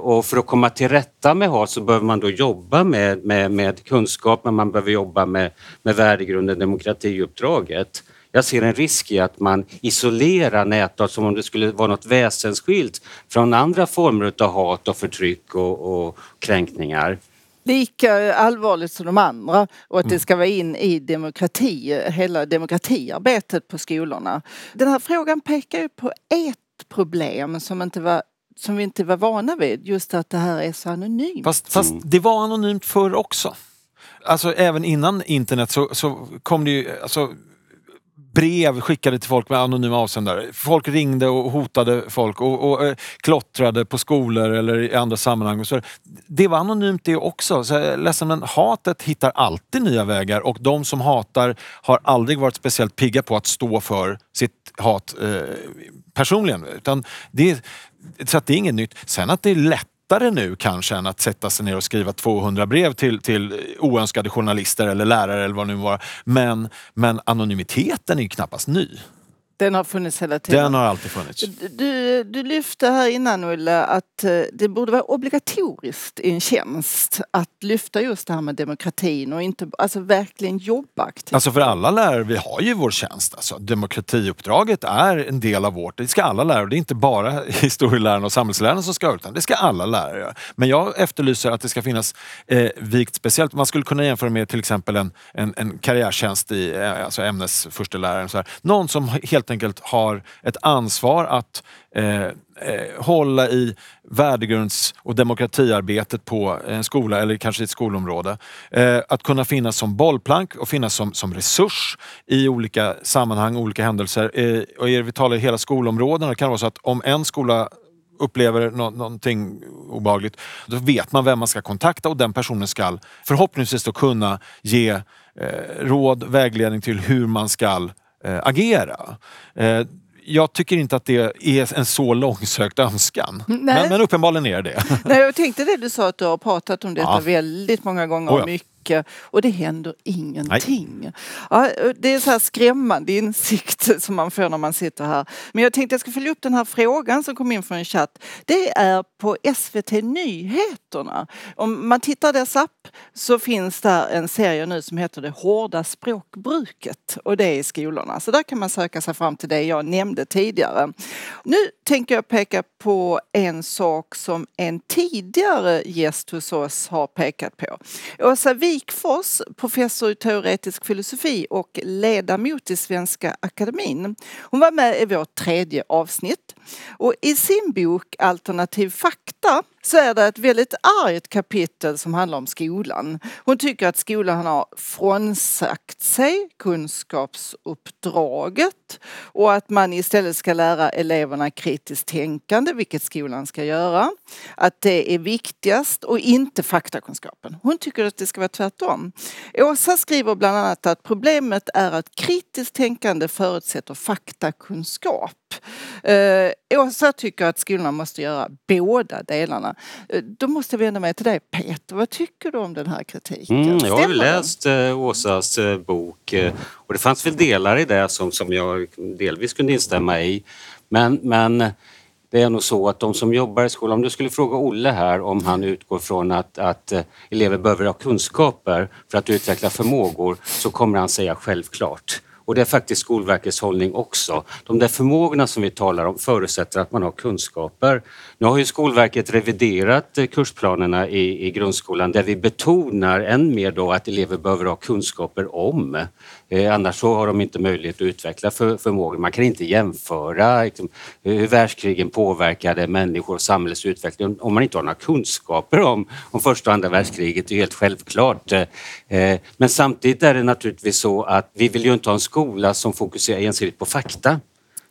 Och 0.00 0.24
för 0.26 0.36
att 0.36 0.46
komma 0.46 0.70
till 0.70 0.88
rätta 0.88 1.34
med 1.34 1.48
hat 1.48 1.70
så 1.70 1.80
behöver 1.80 2.06
man 2.06 2.20
då 2.20 2.30
jobba 2.30 2.84
med, 2.84 3.24
med, 3.24 3.50
med 3.50 3.84
kunskap, 3.84 4.44
men 4.44 4.54
man 4.54 4.70
behöver 4.72 4.90
jobba 4.90 5.26
med, 5.26 5.50
med 5.82 5.96
värdegrunden, 5.96 6.58
demokratiuppdraget. 6.58 8.02
Jag 8.32 8.44
ser 8.44 8.62
en 8.62 8.74
risk 8.74 9.12
i 9.12 9.18
att 9.18 9.40
man 9.40 9.64
isolerar 9.80 10.64
näthat 10.64 11.10
som 11.10 11.24
om 11.24 11.34
det 11.34 11.42
skulle 11.42 11.72
vara 11.72 11.88
något 11.88 12.06
väsensskilt 12.06 13.00
från 13.28 13.54
andra 13.54 13.86
former 13.86 14.32
av 14.38 14.52
hat 14.52 14.88
och 14.88 14.96
förtryck 14.96 15.54
och, 15.54 16.06
och 16.06 16.18
kränkningar. 16.38 17.18
lika 17.64 18.34
allvarligt 18.34 18.92
som 18.92 19.06
de 19.06 19.18
andra 19.18 19.66
och 19.88 19.98
att 19.98 20.04
Mm. 20.04 20.14
det 20.14 20.18
ska 20.18 20.36
vara 20.36 20.46
in 20.46 20.76
i 20.76 20.98
demokrati, 20.98 22.00
hela 22.06 22.46
demokratiarbetet 22.46 23.68
på 23.68 23.78
skolorna. 23.78 24.42
Den 24.72 24.88
här 24.88 24.98
frågan 24.98 25.40
pekar 25.40 25.78
ju 25.78 25.88
på 25.88 26.08
ett 26.46 26.88
problem 26.88 27.60
som, 27.60 27.82
inte 27.82 28.00
var, 28.00 28.22
som 28.58 28.76
vi 28.76 28.82
inte 28.82 29.04
var 29.04 29.16
vana 29.16 29.56
vid, 29.56 29.88
just 29.88 30.14
att 30.14 30.30
det 30.30 30.38
här 30.38 30.62
är 30.62 30.72
så 30.72 30.90
anonymt. 30.90 31.44
Fast, 31.44 31.72
fast 31.72 31.94
det 32.02 32.18
var 32.18 32.44
anonymt 32.44 32.84
förr 32.84 33.14
också. 33.14 33.54
Alltså 34.24 34.54
även 34.54 34.84
innan 34.84 35.22
internet 35.22 35.70
så, 35.70 35.88
så 35.92 36.28
kom 36.42 36.64
det 36.64 36.70
ju 36.70 37.00
alltså, 37.02 37.28
brev 38.34 38.80
skickade 38.80 39.18
till 39.18 39.28
folk 39.28 39.48
med 39.48 39.58
anonyma 39.58 39.96
avsändare. 39.96 40.52
Folk 40.52 40.88
ringde 40.88 41.28
och 41.28 41.50
hotade 41.50 42.02
folk 42.08 42.40
och, 42.40 42.70
och 42.70 42.86
eh, 42.86 42.96
klottrade 43.20 43.84
på 43.84 43.98
skolor 43.98 44.50
eller 44.50 44.78
i 44.78 44.94
andra 44.94 45.16
sammanhang. 45.16 45.60
Och 45.60 45.66
så. 45.66 45.80
Det 46.26 46.48
var 46.48 46.58
anonymt 46.58 47.04
det 47.04 47.16
också. 47.16 47.64
Så 47.64 47.74
jag 47.74 47.82
är 47.82 47.96
ledsen, 47.96 48.28
men 48.28 48.42
hatet 48.42 49.02
hittar 49.02 49.30
alltid 49.30 49.82
nya 49.82 50.04
vägar 50.04 50.40
och 50.40 50.56
de 50.60 50.84
som 50.84 51.00
hatar 51.00 51.56
har 51.82 51.98
aldrig 52.02 52.38
varit 52.38 52.54
speciellt 52.54 52.96
pigga 52.96 53.22
på 53.22 53.36
att 53.36 53.46
stå 53.46 53.80
för 53.80 54.18
sitt 54.34 54.72
hat 54.76 55.14
eh, 55.22 55.28
personligen. 56.18 56.64
Utan 56.64 57.04
det, 57.30 57.50
är- 57.50 57.58
så 58.26 58.38
att 58.38 58.46
det 58.46 58.52
är 58.54 58.56
inget 58.56 58.74
nytt. 58.74 58.94
Sen 59.06 59.30
att 59.30 59.42
det 59.42 59.50
är 59.50 59.54
lättare 59.54 60.30
nu 60.30 60.56
kanske 60.56 60.96
än 60.96 61.06
att 61.06 61.20
sätta 61.20 61.50
sig 61.50 61.64
ner 61.64 61.76
och 61.76 61.84
skriva 61.84 62.12
200 62.12 62.66
brev 62.66 62.92
till, 62.92 63.18
till 63.18 63.60
oönskade 63.78 64.30
journalister 64.30 64.86
eller 64.86 65.04
lärare 65.04 65.44
eller 65.44 65.54
vad 65.54 65.66
det 65.68 65.74
nu 65.74 65.80
var. 65.82 66.02
Men, 66.24 66.68
men 66.94 67.20
anonymiteten 67.26 68.18
är 68.18 68.22
ju 68.22 68.28
knappast 68.28 68.68
ny. 68.68 68.88
Den 69.58 69.74
har 69.74 69.84
funnits 69.84 70.22
hela 70.22 70.38
tiden. 70.38 70.62
Den 70.62 70.74
har 70.74 70.84
alltid 70.84 71.10
funnits. 71.10 71.44
Du, 71.70 72.24
du 72.24 72.42
lyfte 72.42 72.86
här 72.86 73.08
innan 73.08 73.44
Ulla 73.44 73.84
att 73.84 74.24
eh, 74.24 74.40
det 74.52 74.68
borde 74.68 74.92
vara 74.92 75.02
obligatoriskt 75.02 76.20
i 76.20 76.30
en 76.30 76.40
tjänst 76.40 77.20
att 77.30 77.48
lyfta 77.60 78.02
just 78.02 78.26
det 78.26 78.34
här 78.34 78.40
med 78.40 78.54
demokratin 78.54 79.32
och 79.32 79.42
inte, 79.42 79.68
alltså 79.78 80.00
verkligen 80.00 80.58
jobba 80.58 81.02
aktivt. 81.02 81.34
Alltså 81.34 81.52
för 81.52 81.60
alla 81.60 81.90
lärare, 81.90 82.24
vi 82.24 82.36
har 82.36 82.60
ju 82.60 82.74
vår 82.74 82.90
tjänst. 82.90 83.34
Alltså, 83.34 83.58
demokratiuppdraget 83.58 84.84
är 84.84 85.16
en 85.28 85.40
del 85.40 85.64
av 85.64 85.72
vårt. 85.72 85.98
Det 85.98 86.08
ska 86.08 86.22
alla 86.22 86.44
lärare. 86.44 86.66
Det 86.66 86.76
är 86.76 86.78
inte 86.78 86.94
bara 86.94 87.42
historielärarna 87.48 88.26
och 88.26 88.32
samhällslärarna 88.32 88.82
som 88.82 88.94
ska 88.94 89.06
göra 89.06 89.16
utan 89.16 89.34
det 89.34 89.40
ska 89.40 89.54
alla 89.54 89.86
lärare 89.86 90.18
göra. 90.18 90.34
Men 90.56 90.68
jag 90.68 91.00
efterlyser 91.00 91.50
att 91.50 91.60
det 91.60 91.68
ska 91.68 91.82
finnas 91.82 92.14
eh, 92.46 92.70
vikt 92.76 93.14
speciellt. 93.14 93.52
Man 93.52 93.66
skulle 93.66 93.84
kunna 93.84 94.04
jämföra 94.04 94.30
med 94.30 94.48
till 94.48 94.58
exempel 94.58 94.96
en, 94.96 95.12
en, 95.34 95.54
en 95.56 95.78
karriärtjänst 95.78 96.52
i 96.52 96.74
eh, 96.74 97.04
alltså 97.04 97.22
ämnesförsteläraren. 97.22 98.28
Så 98.28 98.36
här. 98.36 98.46
Någon 98.62 98.88
som 98.88 99.08
helt 99.08 99.47
helt 99.48 99.62
enkelt 99.62 99.80
har 99.80 100.22
ett 100.42 100.56
ansvar 100.62 101.24
att 101.24 101.62
eh, 101.94 102.22
eh, 102.22 102.32
hålla 102.98 103.48
i 103.48 103.74
värdegrunds 104.10 104.94
och 105.02 105.14
demokratiarbetet 105.14 106.24
på 106.24 106.58
en 106.68 106.84
skola 106.84 107.20
eller 107.20 107.36
kanske 107.36 107.64
ett 107.64 107.70
skolområde. 107.70 108.38
Eh, 108.70 109.00
att 109.08 109.22
kunna 109.22 109.44
finnas 109.44 109.76
som 109.76 109.96
bollplank 109.96 110.56
och 110.56 110.68
finnas 110.68 110.94
som, 110.94 111.12
som 111.12 111.34
resurs 111.34 111.98
i 112.26 112.48
olika 112.48 112.94
sammanhang, 113.02 113.56
olika 113.56 113.84
händelser. 113.84 114.30
Eh, 114.34 114.62
och 114.78 114.86
vi 114.86 115.12
talar 115.12 115.36
i 115.36 115.40
hela 115.40 115.58
skolområden. 115.58 116.28
Det 116.28 116.34
kan 116.34 116.48
vara 116.48 116.58
så 116.58 116.66
att 116.66 116.78
om 116.82 117.02
en 117.04 117.24
skola 117.24 117.68
upplever 118.20 118.70
nå 118.70 118.90
någonting 118.90 119.60
obehagligt, 119.90 120.36
då 120.66 120.76
vet 120.76 121.12
man 121.12 121.24
vem 121.24 121.38
man 121.38 121.48
ska 121.48 121.62
kontakta 121.62 122.08
och 122.08 122.16
den 122.16 122.32
personen 122.32 122.68
ska 122.68 122.98
förhoppningsvis 123.24 123.84
då 123.84 123.92
kunna 123.92 124.40
ge 124.62 124.90
eh, 124.90 125.02
råd, 125.80 126.24
vägledning 126.24 126.80
till 126.80 127.00
hur 127.00 127.26
man 127.26 127.48
ska 127.48 127.88
agera. 128.24 129.16
Eh, 129.54 129.80
jag 130.24 130.52
tycker 130.52 130.76
inte 130.76 130.96
att 130.96 131.04
det 131.04 131.32
är 131.48 131.78
en 131.78 131.86
så 131.86 132.14
långsökt 132.14 132.78
önskan. 132.78 133.42
Men, 133.46 133.64
men 133.64 134.00
uppenbarligen 134.00 134.46
är 134.46 134.62
det 134.62 134.70
det. 134.70 134.98
Nej, 135.04 135.18
jag 135.18 135.34
tänkte 135.34 135.64
det 135.64 135.76
du 135.76 135.90
sa 135.90 136.08
att 136.08 136.18
du 136.18 136.24
har 136.24 136.36
pratat 136.36 136.84
om 136.84 136.94
detta 136.94 137.08
Ja. 137.10 137.20
väldigt 137.24 137.84
många 137.84 138.06
gånger 138.06 138.32
och 138.32 138.50
ja. 138.50 138.58
Mycket 138.88 139.06
och 139.22 139.42
det 139.42 139.50
händer 139.50 139.94
ingenting. 140.04 141.12
Ja, 141.50 141.70
det 141.98 142.14
är 142.14 142.20
så 142.20 142.30
här 142.30 142.38
skrämmande 142.38 143.12
insikt 143.12 144.02
som 144.02 144.14
man 144.14 144.30
får 144.30 144.48
när 144.48 144.58
man 144.58 144.72
sitter 144.72 145.04
här. 145.04 145.26
Men 145.52 145.62
jag 145.64 145.72
tänkte 145.72 145.94
jag 145.94 146.00
ska 146.00 146.10
följa 146.10 146.30
upp 146.30 146.42
den 146.42 146.54
här 146.54 146.64
frågan 146.64 147.24
som 147.24 147.36
kom 147.36 147.52
in 147.52 147.62
från 147.62 147.78
en 147.78 147.84
chatt. 147.84 148.18
Det 148.44 148.78
är 148.78 149.04
på 149.18 149.36
SVT 149.54 149.92
Nyheterna. 149.92 151.26
Om 151.56 151.88
man 151.88 152.00
tittar 152.00 152.32
dess 152.32 152.56
app 152.56 152.88
så 153.14 153.38
finns 153.38 153.80
där 153.80 154.08
en 154.08 154.28
serie 154.28 154.66
nu 154.66 154.82
som 154.82 154.98
heter 154.98 155.22
Det 155.22 155.30
hårda 155.30 155.84
språkbruket 155.84 157.18
och 157.24 157.36
det 157.36 157.44
är 157.44 157.58
i 157.58 157.62
skolorna. 157.62 158.20
Så 158.20 158.30
där 158.30 158.42
kan 158.42 158.58
man 158.58 158.70
söka 158.70 159.00
sig 159.00 159.14
fram 159.14 159.36
till 159.36 159.48
det 159.48 159.62
jag 159.62 159.84
nämnde 159.84 160.24
tidigare. 160.24 160.92
Nu 161.44 161.56
tänker 161.84 162.14
jag 162.14 162.28
peka 162.28 162.62
på 162.78 163.20
en 163.32 163.62
sak 163.62 164.14
som 164.14 164.46
en 164.56 164.80
tidigare 164.80 165.82
gäst 165.86 166.30
hos 166.30 166.52
oss 166.52 166.88
har 166.88 167.06
pekat 167.06 167.56
på. 167.56 167.78
Åsa 168.18 168.54
Wikfors, 168.78 169.42
professor 169.56 170.10
i 170.10 170.14
teoretisk 170.14 170.84
filosofi 170.84 171.46
och 171.50 171.80
ledamot 171.82 172.70
i 172.70 172.76
Svenska 172.76 173.36
Akademin. 173.40 174.16
Hon 174.42 174.60
var 174.60 174.72
med 174.72 175.02
i 175.02 175.04
vårt 175.04 175.34
tredje 175.34 175.84
avsnitt 175.88 176.54
och 176.98 177.14
i 177.22 177.34
sin 177.34 177.72
bok 177.74 178.16
Alternativ 178.18 178.90
fakta 178.90 179.62
så 179.82 179.96
är 179.96 180.14
det 180.14 180.24
ett 180.24 180.38
väldigt 180.38 180.74
argt 181.04 181.28
kapitel 181.28 181.98
som 181.98 182.14
handlar 182.14 182.38
om 182.38 182.46
skolan. 182.46 183.18
Hon 183.44 183.58
tycker 183.58 183.88
att 183.88 183.96
skolan 183.96 184.46
har 184.46 184.66
frånsagt 184.76 186.02
sig 186.02 186.48
kunskapsuppdraget 186.58 189.00
och 189.14 189.54
att 189.54 189.70
man 189.70 189.92
istället 189.92 190.36
ska 190.36 190.52
lära 190.52 190.88
eleverna 190.88 191.50
kritiskt 191.50 192.06
tänkande, 192.06 192.72
vilket 192.72 193.02
skolan 193.02 193.46
ska 193.46 193.64
göra. 193.64 194.10
Att 194.56 194.80
det 194.80 195.14
är 195.14 195.18
viktigast 195.18 196.04
och 196.04 196.18
inte 196.18 196.62
faktakunskapen. 196.62 197.56
Hon 197.62 197.78
tycker 197.78 198.04
att 198.04 198.16
det 198.16 198.26
ska 198.26 198.40
vara 198.40 198.48
tvärtom. 198.48 199.12
Åsa 199.54 199.96
skriver 199.96 200.34
bland 200.34 200.56
annat 200.56 200.86
att 200.86 201.02
problemet 201.02 201.68
är 201.74 201.92
att 201.92 202.14
kritiskt 202.14 202.74
tänkande 202.74 203.28
förutsätter 203.28 203.94
faktakunskap. 203.94 205.54
Eh, 206.02 206.50
Åsa 206.74 207.12
tycker 207.12 207.46
att 207.46 207.58
skolorna 207.58 207.92
måste 207.92 208.22
göra 208.22 208.48
båda 208.68 209.22
delarna. 209.22 209.67
Eh, 210.08 210.22
Då 210.22 210.46
måste 210.48 210.76
jag 210.76 210.78
vända 210.78 211.00
mig 211.00 211.14
till 211.14 211.24
dig 211.24 211.40
Peter. 211.40 211.96
Vad 211.96 212.10
tycker 212.10 212.50
du 212.52 212.58
om 212.58 212.74
den 212.74 212.86
här 212.86 213.04
kritiken? 213.04 213.62
Mm, 213.62 213.78
jag 213.78 213.96
har 213.96 214.08
ju 214.08 214.14
läst 214.14 214.66
eh, 214.66 215.00
Åsas 215.00 215.58
eh, 215.58 215.78
bok 215.78 216.32
eh, 216.32 216.52
och 216.70 216.92
det 216.92 216.98
fanns 216.98 217.26
väl 217.26 217.36
delar 217.36 217.76
i 217.78 217.84
det 217.84 218.08
som, 218.08 218.32
som 218.32 218.52
jag 218.52 218.86
delvis 219.18 219.52
kunde 219.52 219.72
instämma 219.72 220.22
i. 220.22 220.44
Men, 220.88 221.20
men 221.22 221.64
det 222.30 222.42
är 222.42 222.50
nog 222.50 222.62
så 222.62 222.88
att 222.88 223.00
de 223.00 223.14
som 223.14 223.34
jobbar 223.34 223.64
i 223.64 223.68
skolan, 223.70 223.94
om 223.94 224.02
du 224.02 224.10
skulle 224.10 224.30
fråga 224.30 224.56
Olle 224.56 224.90
här 224.90 225.20
om 225.20 225.44
han 225.44 225.64
utgår 225.64 225.98
från 225.98 226.32
att, 226.32 226.58
att 226.58 226.92
eh, 226.92 227.00
elever 227.30 227.58
behöver 227.58 227.84
ha 227.84 227.92
kunskaper 227.92 228.88
för 229.10 229.18
att 229.18 229.30
utveckla 229.30 229.70
förmågor 229.70 230.36
så 230.44 230.70
kommer 230.70 230.98
han 230.98 231.08
säga 231.08 231.34
självklart. 231.34 232.20
och 232.44 232.54
det 232.54 232.60
är 232.60 232.64
faktiskt 232.64 233.00
Skolverkets 233.00 233.60
hållning 233.60 233.94
också. 233.94 234.44
De 234.64 234.78
där 234.78 234.88
förmågorna 234.88 235.46
som 235.46 235.62
vi 235.62 235.70
talar 235.70 236.04
om 236.04 236.18
förutsätter 236.18 236.80
att 236.80 236.92
man 236.92 237.02
har 237.02 237.10
kunskaper. 237.12 238.02
Nu 238.40 238.46
har 238.46 238.58
ju 238.58 238.64
Skolverket 238.64 239.34
reviderat 239.34 240.18
eh, 240.18 240.26
kursplanerna 240.26 241.08
i, 241.08 241.46
i 241.46 241.50
grundskolan 241.50 242.12
där 242.12 242.22
vi 242.22 242.36
betonar 242.36 243.20
än 243.20 243.54
mer 243.54 243.72
då 243.72 243.92
att 243.92 244.08
elever 244.08 244.36
behöver 244.38 244.64
ha 244.64 244.76
kunskaper 244.76 245.54
om. 245.54 246.06
Eh, 246.48 246.74
annars 246.74 246.96
så 246.96 247.14
har 247.14 247.26
de 247.26 247.40
inte 247.40 247.58
möjlighet 247.58 247.96
att 247.96 248.02
utveckla 248.02 248.50
för, 248.50 248.76
förmågor. 248.76 249.18
Man 249.18 249.32
kan 249.32 249.44
inte 249.44 249.64
jämföra 249.64 250.64
liksom, 250.64 250.88
hur 251.22 251.46
världskrigen 251.46 252.10
påverkade 252.10 252.86
människor 252.86 253.34
och 253.34 253.40
samhällets 253.40 253.86
utveckling 253.86 254.40
om 254.40 254.54
man 254.54 254.62
inte 254.62 254.78
har 254.78 254.82
några 254.82 254.94
kunskaper 254.94 255.80
om, 255.80 256.08
om 256.30 256.40
första 256.40 256.70
och 256.70 256.74
andra 256.74 256.88
världskriget. 256.88 257.48
Det 257.48 257.54
är 257.54 257.58
helt 257.58 257.74
självklart. 257.74 258.52
Eh, 258.52 258.62
eh, 259.08 259.40
men 259.56 259.68
samtidigt 259.68 260.22
är 260.22 260.34
det 260.34 260.42
naturligtvis 260.42 260.96
så 260.96 261.22
att 261.22 261.50
vi 261.54 261.68
vill 261.68 261.84
ju 261.84 261.92
inte 261.92 262.08
ha 262.08 262.14
en 262.14 262.20
skola 262.20 262.74
som 262.74 262.92
fokuserar 262.92 263.40
ensidigt 263.40 263.78
på 263.78 263.84
fakta. 263.84 264.30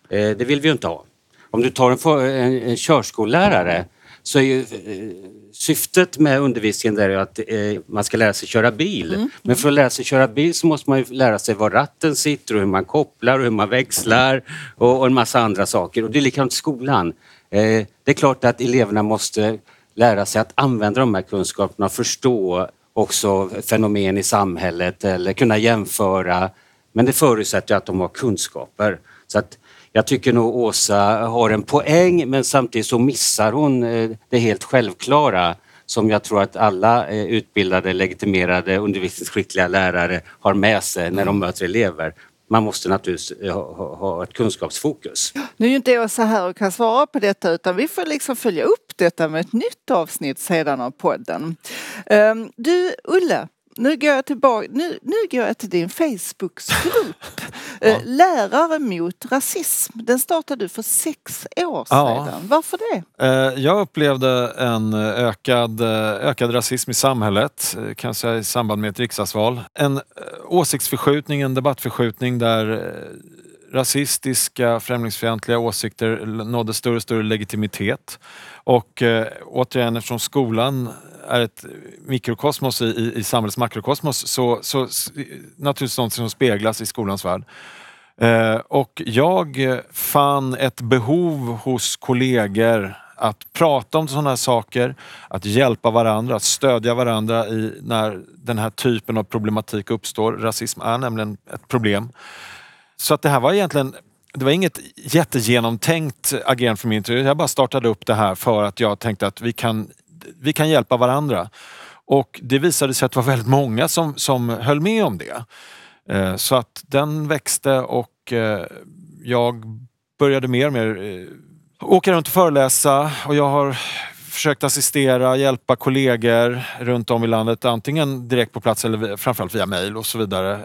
Eh, 0.09 0.29
det 0.29 0.45
vill 0.45 0.61
vi 0.61 0.67
ju 0.67 0.71
inte 0.71 0.87
ha. 0.87 1.03
Om 1.51 1.61
du 1.61 1.69
tar 1.69 1.91
en, 1.91 2.19
en, 2.19 2.61
en 2.61 2.77
körskollärare 2.77 3.85
så 4.23 4.39
är 4.39 4.43
ju 4.43 4.59
eh, 4.59 5.29
syftet 5.53 6.17
med 6.17 6.39
undervisningen 6.39 6.95
där 6.95 7.09
är 7.09 7.17
att 7.17 7.39
eh, 7.39 7.81
man 7.85 8.03
ska 8.03 8.17
lära 8.17 8.33
sig 8.33 8.47
köra 8.47 8.71
bil. 8.71 9.13
Mm. 9.13 9.29
Men 9.41 9.55
för 9.55 9.67
att 9.67 9.73
lära 9.73 9.89
sig 9.89 10.05
köra 10.05 10.27
bil 10.27 10.53
så 10.53 10.67
måste 10.67 10.89
man 10.89 11.05
lära 11.09 11.39
sig 11.39 11.55
var 11.55 11.69
ratten 11.69 12.15
sitter 12.15 12.55
och 12.55 12.59
hur 12.59 12.67
man 12.67 12.85
kopplar 12.85 13.37
och 13.37 13.43
hur 13.43 13.51
man 13.51 13.69
växlar 13.69 14.43
och, 14.75 14.99
och 14.99 15.05
en 15.05 15.13
massa 15.13 15.39
andra 15.39 15.65
saker. 15.65 16.03
Och 16.03 16.11
det 16.11 16.19
är 16.19 16.21
likadant 16.21 16.53
i 16.53 16.55
skolan. 16.55 17.13
Eh, 17.49 17.85
det 18.03 18.11
är 18.11 18.13
klart 18.13 18.43
att 18.43 18.61
eleverna 18.61 19.03
måste 19.03 19.59
lära 19.95 20.25
sig 20.25 20.41
att 20.41 20.51
använda 20.55 20.99
de 20.99 21.15
här 21.15 21.21
kunskaperna 21.21 21.85
och 21.85 21.91
förstå 21.91 22.69
också 22.93 23.49
fenomen 23.49 24.17
i 24.17 24.23
samhället 24.23 25.03
eller 25.03 25.33
kunna 25.33 25.57
jämföra. 25.57 26.49
Men 26.93 27.05
det 27.05 27.13
förutsätter 27.13 27.75
att 27.75 27.85
de 27.85 27.99
har 27.99 28.07
kunskaper. 28.07 28.99
Så 29.27 29.39
att 29.39 29.57
jag 29.97 30.07
tycker 30.07 30.33
nog 30.33 30.55
Åsa 30.55 30.95
har 31.27 31.49
en 31.49 31.63
poäng 31.63 32.29
men 32.29 32.43
samtidigt 32.43 32.87
så 32.87 32.99
missar 32.99 33.51
hon 33.51 33.83
eh, 33.83 34.09
det 34.29 34.37
helt 34.37 34.63
självklara 34.63 35.55
som 35.85 36.09
jag 36.09 36.23
tror 36.23 36.41
att 36.41 36.55
alla 36.55 37.07
eh, 37.07 37.25
utbildade, 37.25 37.93
legitimerade, 37.93 38.77
undervisningsskickliga 38.77 39.67
lärare 39.67 40.21
har 40.39 40.53
med 40.53 40.83
sig 40.83 41.11
när 41.11 41.25
de 41.25 41.39
möter 41.39 41.65
elever. 41.65 42.13
Man 42.49 42.63
måste 42.63 42.89
naturligtvis 42.89 43.31
eh, 43.41 43.53
ha, 43.53 43.95
ha 43.95 44.23
ett 44.23 44.33
kunskapsfokus. 44.33 45.33
Nu 45.57 45.65
är 45.65 45.69
ju 45.69 45.75
inte 45.75 45.99
Åsa 45.99 46.25
här 46.25 46.49
och 46.49 46.57
kan 46.57 46.71
svara 46.71 47.07
på 47.07 47.19
detta 47.19 47.51
utan 47.51 47.75
vi 47.75 47.87
får 47.87 48.05
liksom 48.05 48.35
följa 48.35 48.63
upp 48.63 48.91
detta 48.95 49.27
med 49.27 49.41
ett 49.41 49.53
nytt 49.53 49.91
avsnitt 49.91 50.39
sedan 50.39 50.81
av 50.81 50.91
podden. 50.91 51.55
Ehm, 52.05 52.51
du 52.55 52.91
Ulle, 53.03 53.47
nu 53.77 53.97
går 53.97 54.09
jag 54.09 54.25
tillbaka, 54.25 54.67
nu, 54.71 54.99
nu 55.01 55.15
går 55.31 55.47
jag 55.47 55.57
till 55.57 55.69
din 55.69 55.89
Facebookgrupp 55.89 57.41
ja. 57.81 57.87
Eh, 57.87 57.97
lärare 58.03 58.79
mot 58.79 59.25
rasism. 59.31 59.99
Den 59.99 60.19
startade 60.19 60.65
du 60.65 60.69
för 60.69 60.81
sex 60.81 61.47
år 61.57 61.85
sedan. 61.85 62.47
Varför 62.47 62.77
det? 62.77 63.25
Eh, 63.25 63.63
jag 63.63 63.81
upplevde 63.81 64.53
en 64.57 64.93
ökad, 64.93 65.81
eh, 65.81 66.27
ökad 66.29 66.55
rasism 66.55 66.91
i 66.91 66.93
samhället, 66.93 67.77
kan 67.95 68.13
säga 68.13 68.37
i 68.37 68.43
samband 68.43 68.81
med 68.81 68.89
ett 68.89 68.99
riksdagsval. 68.99 69.61
En 69.73 70.01
åsiktsförskjutning, 70.47 71.41
en 71.41 71.53
debattförskjutning 71.53 72.39
där 72.39 72.93
rasistiska, 73.71 74.79
främlingsfientliga 74.79 75.59
åsikter 75.59 76.25
nådde 76.25 76.73
större 76.73 76.95
och 76.95 77.01
större 77.01 77.23
legitimitet. 77.23 78.19
Och 78.63 79.01
eh, 79.01 79.27
återigen, 79.45 79.95
eftersom 79.97 80.19
skolan 80.19 80.89
är 81.27 81.41
ett 81.41 81.65
mikrokosmos 82.05 82.81
i, 82.81 83.13
i 83.15 83.23
samhällets 83.23 83.57
makrokosmos 83.57 84.27
så, 84.27 84.59
så 84.61 84.87
naturligtvis 85.55 85.97
något 85.97 86.13
som 86.13 86.29
speglas 86.29 86.81
i 86.81 86.85
skolans 86.85 87.25
värld. 87.25 87.43
Eh, 88.21 88.55
och 88.55 89.01
jag 89.05 89.79
fann 89.91 90.53
ett 90.53 90.81
behov 90.81 91.57
hos 91.63 91.95
kollegor 91.95 92.95
att 93.15 93.53
prata 93.53 93.97
om 93.97 94.07
sådana 94.07 94.29
här 94.29 94.35
saker, 94.35 94.95
att 95.27 95.45
hjälpa 95.45 95.91
varandra, 95.91 96.35
att 96.35 96.43
stödja 96.43 96.93
varandra 96.93 97.47
i, 97.47 97.73
när 97.81 98.21
den 98.35 98.57
här 98.57 98.69
typen 98.69 99.17
av 99.17 99.23
problematik 99.23 99.91
uppstår. 99.91 100.33
Rasism 100.33 100.81
är 100.81 100.97
nämligen 100.97 101.37
ett 101.53 101.67
problem. 101.67 102.11
Så 102.97 103.13
att 103.13 103.21
det 103.21 103.29
här 103.29 103.39
var 103.39 103.53
egentligen 103.53 103.95
det 104.33 104.45
var 104.45 104.51
inget 104.51 104.79
jättegenomtänkt 104.95 106.33
agerande 106.45 106.81
från 106.81 106.89
min 106.89 107.03
sida. 107.03 107.19
Jag 107.19 107.37
bara 107.37 107.47
startade 107.47 107.87
upp 107.87 108.05
det 108.05 108.13
här 108.13 108.35
för 108.35 108.63
att 108.63 108.79
jag 108.79 108.99
tänkte 108.99 109.27
att 109.27 109.41
vi 109.41 109.53
kan 109.53 109.89
vi 110.41 110.53
kan 110.53 110.69
hjälpa 110.69 110.97
varandra. 110.97 111.49
Och 112.07 112.39
det 112.43 112.59
visade 112.59 112.93
sig 112.93 113.05
att 113.05 113.11
det 113.11 113.19
var 113.19 113.27
väldigt 113.27 113.47
många 113.47 113.87
som, 113.87 114.15
som 114.15 114.49
höll 114.49 114.81
med 114.81 115.05
om 115.05 115.17
det. 115.17 115.43
Eh, 116.09 116.35
så 116.35 116.55
att 116.55 116.83
den 116.87 117.27
växte 117.27 117.79
och 117.79 118.33
eh, 118.33 118.65
jag 119.23 119.63
började 120.19 120.47
mer 120.47 120.67
och 120.67 120.73
mer 120.73 121.03
eh, 121.03 121.87
åka 121.87 122.11
runt 122.11 122.27
och 122.27 122.33
föreläsa 122.33 123.11
och 123.25 123.35
jag 123.35 123.49
har 123.49 123.77
försökt 124.31 124.63
assistera, 124.63 125.37
hjälpa 125.37 125.75
kollegor 125.75 126.61
runt 126.79 127.11
om 127.11 127.23
i 127.23 127.27
landet, 127.27 127.65
antingen 127.65 128.27
direkt 128.27 128.51
på 128.51 128.61
plats 128.61 128.85
eller 128.85 129.17
framförallt 129.17 129.55
via 129.55 129.65
mejl 129.65 129.97
och 129.97 130.05
så 130.05 130.17
vidare. 130.17 130.57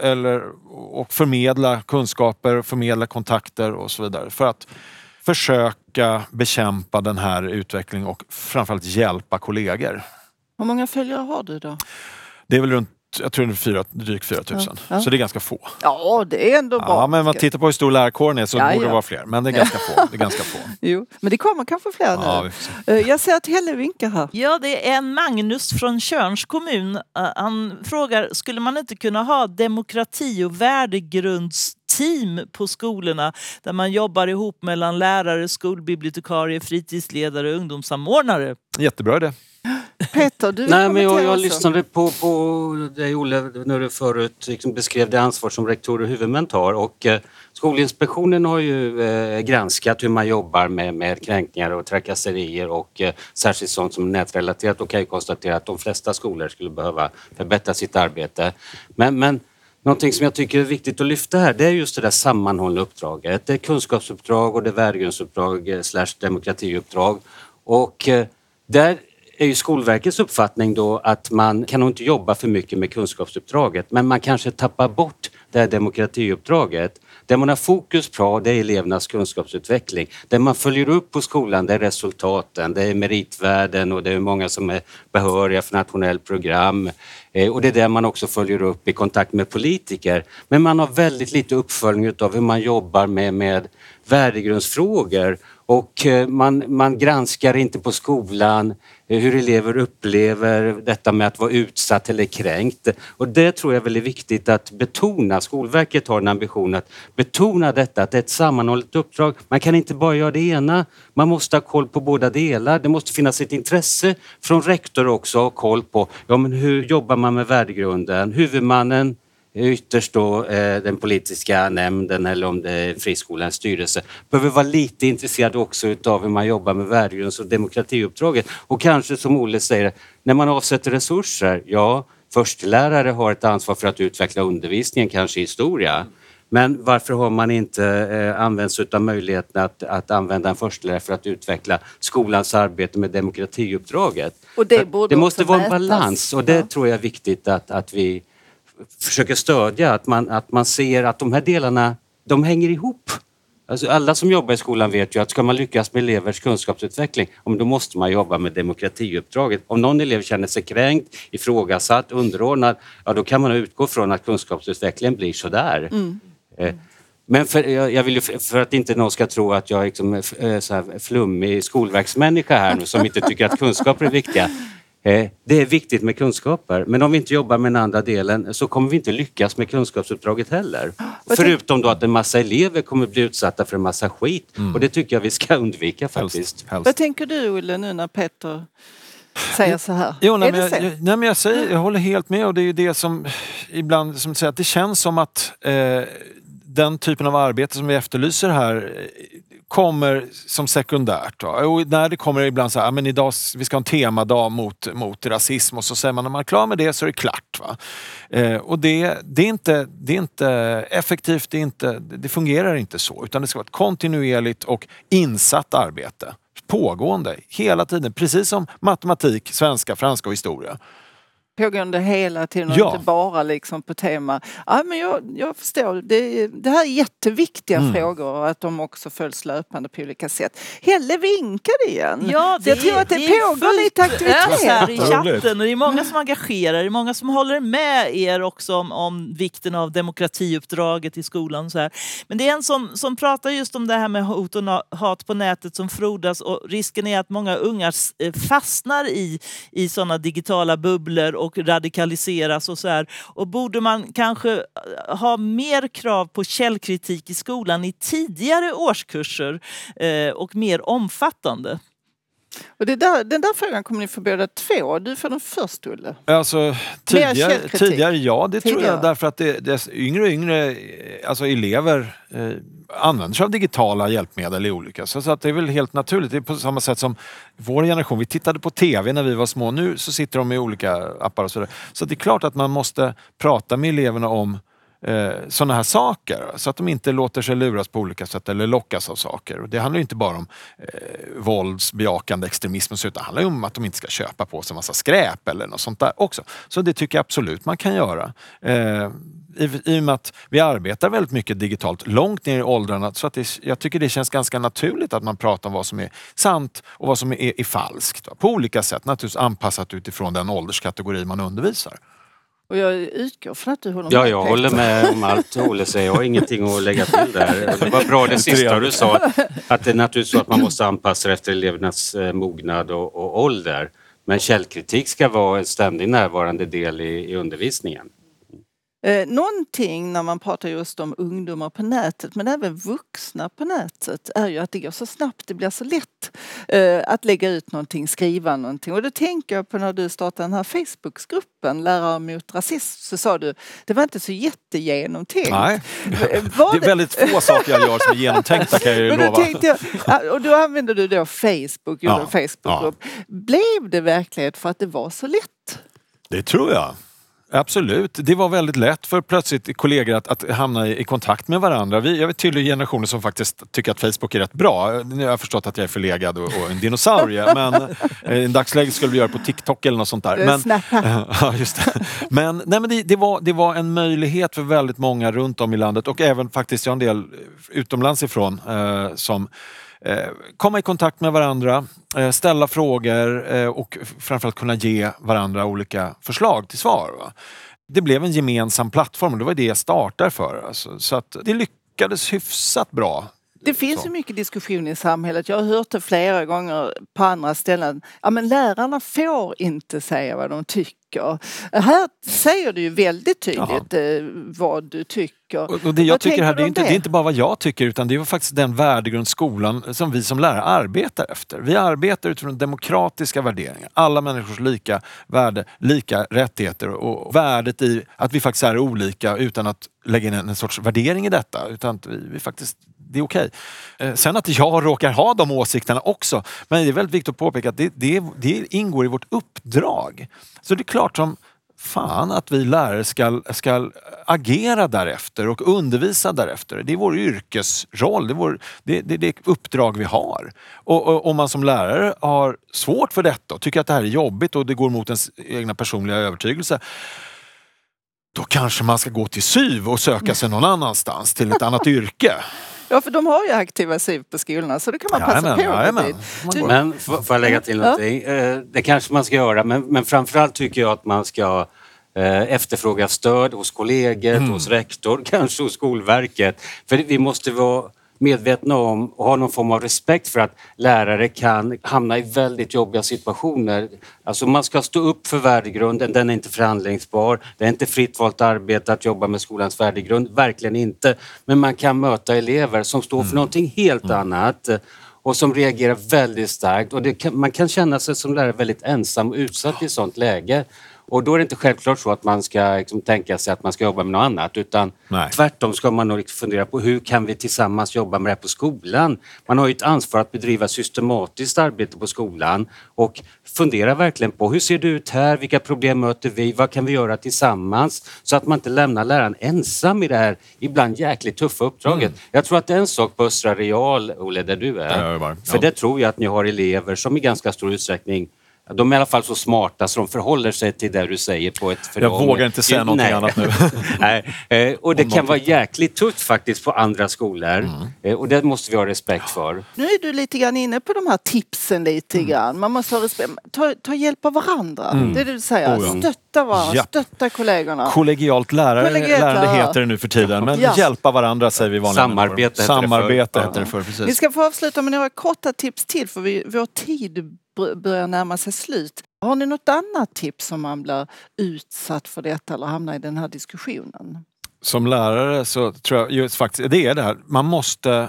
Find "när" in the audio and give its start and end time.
43.40-43.80, 130.22-130.34, 187.92-188.08, 201.88-202.08, 206.24-206.30, 279.12-279.22, 330.12-330.22, 339.78-339.92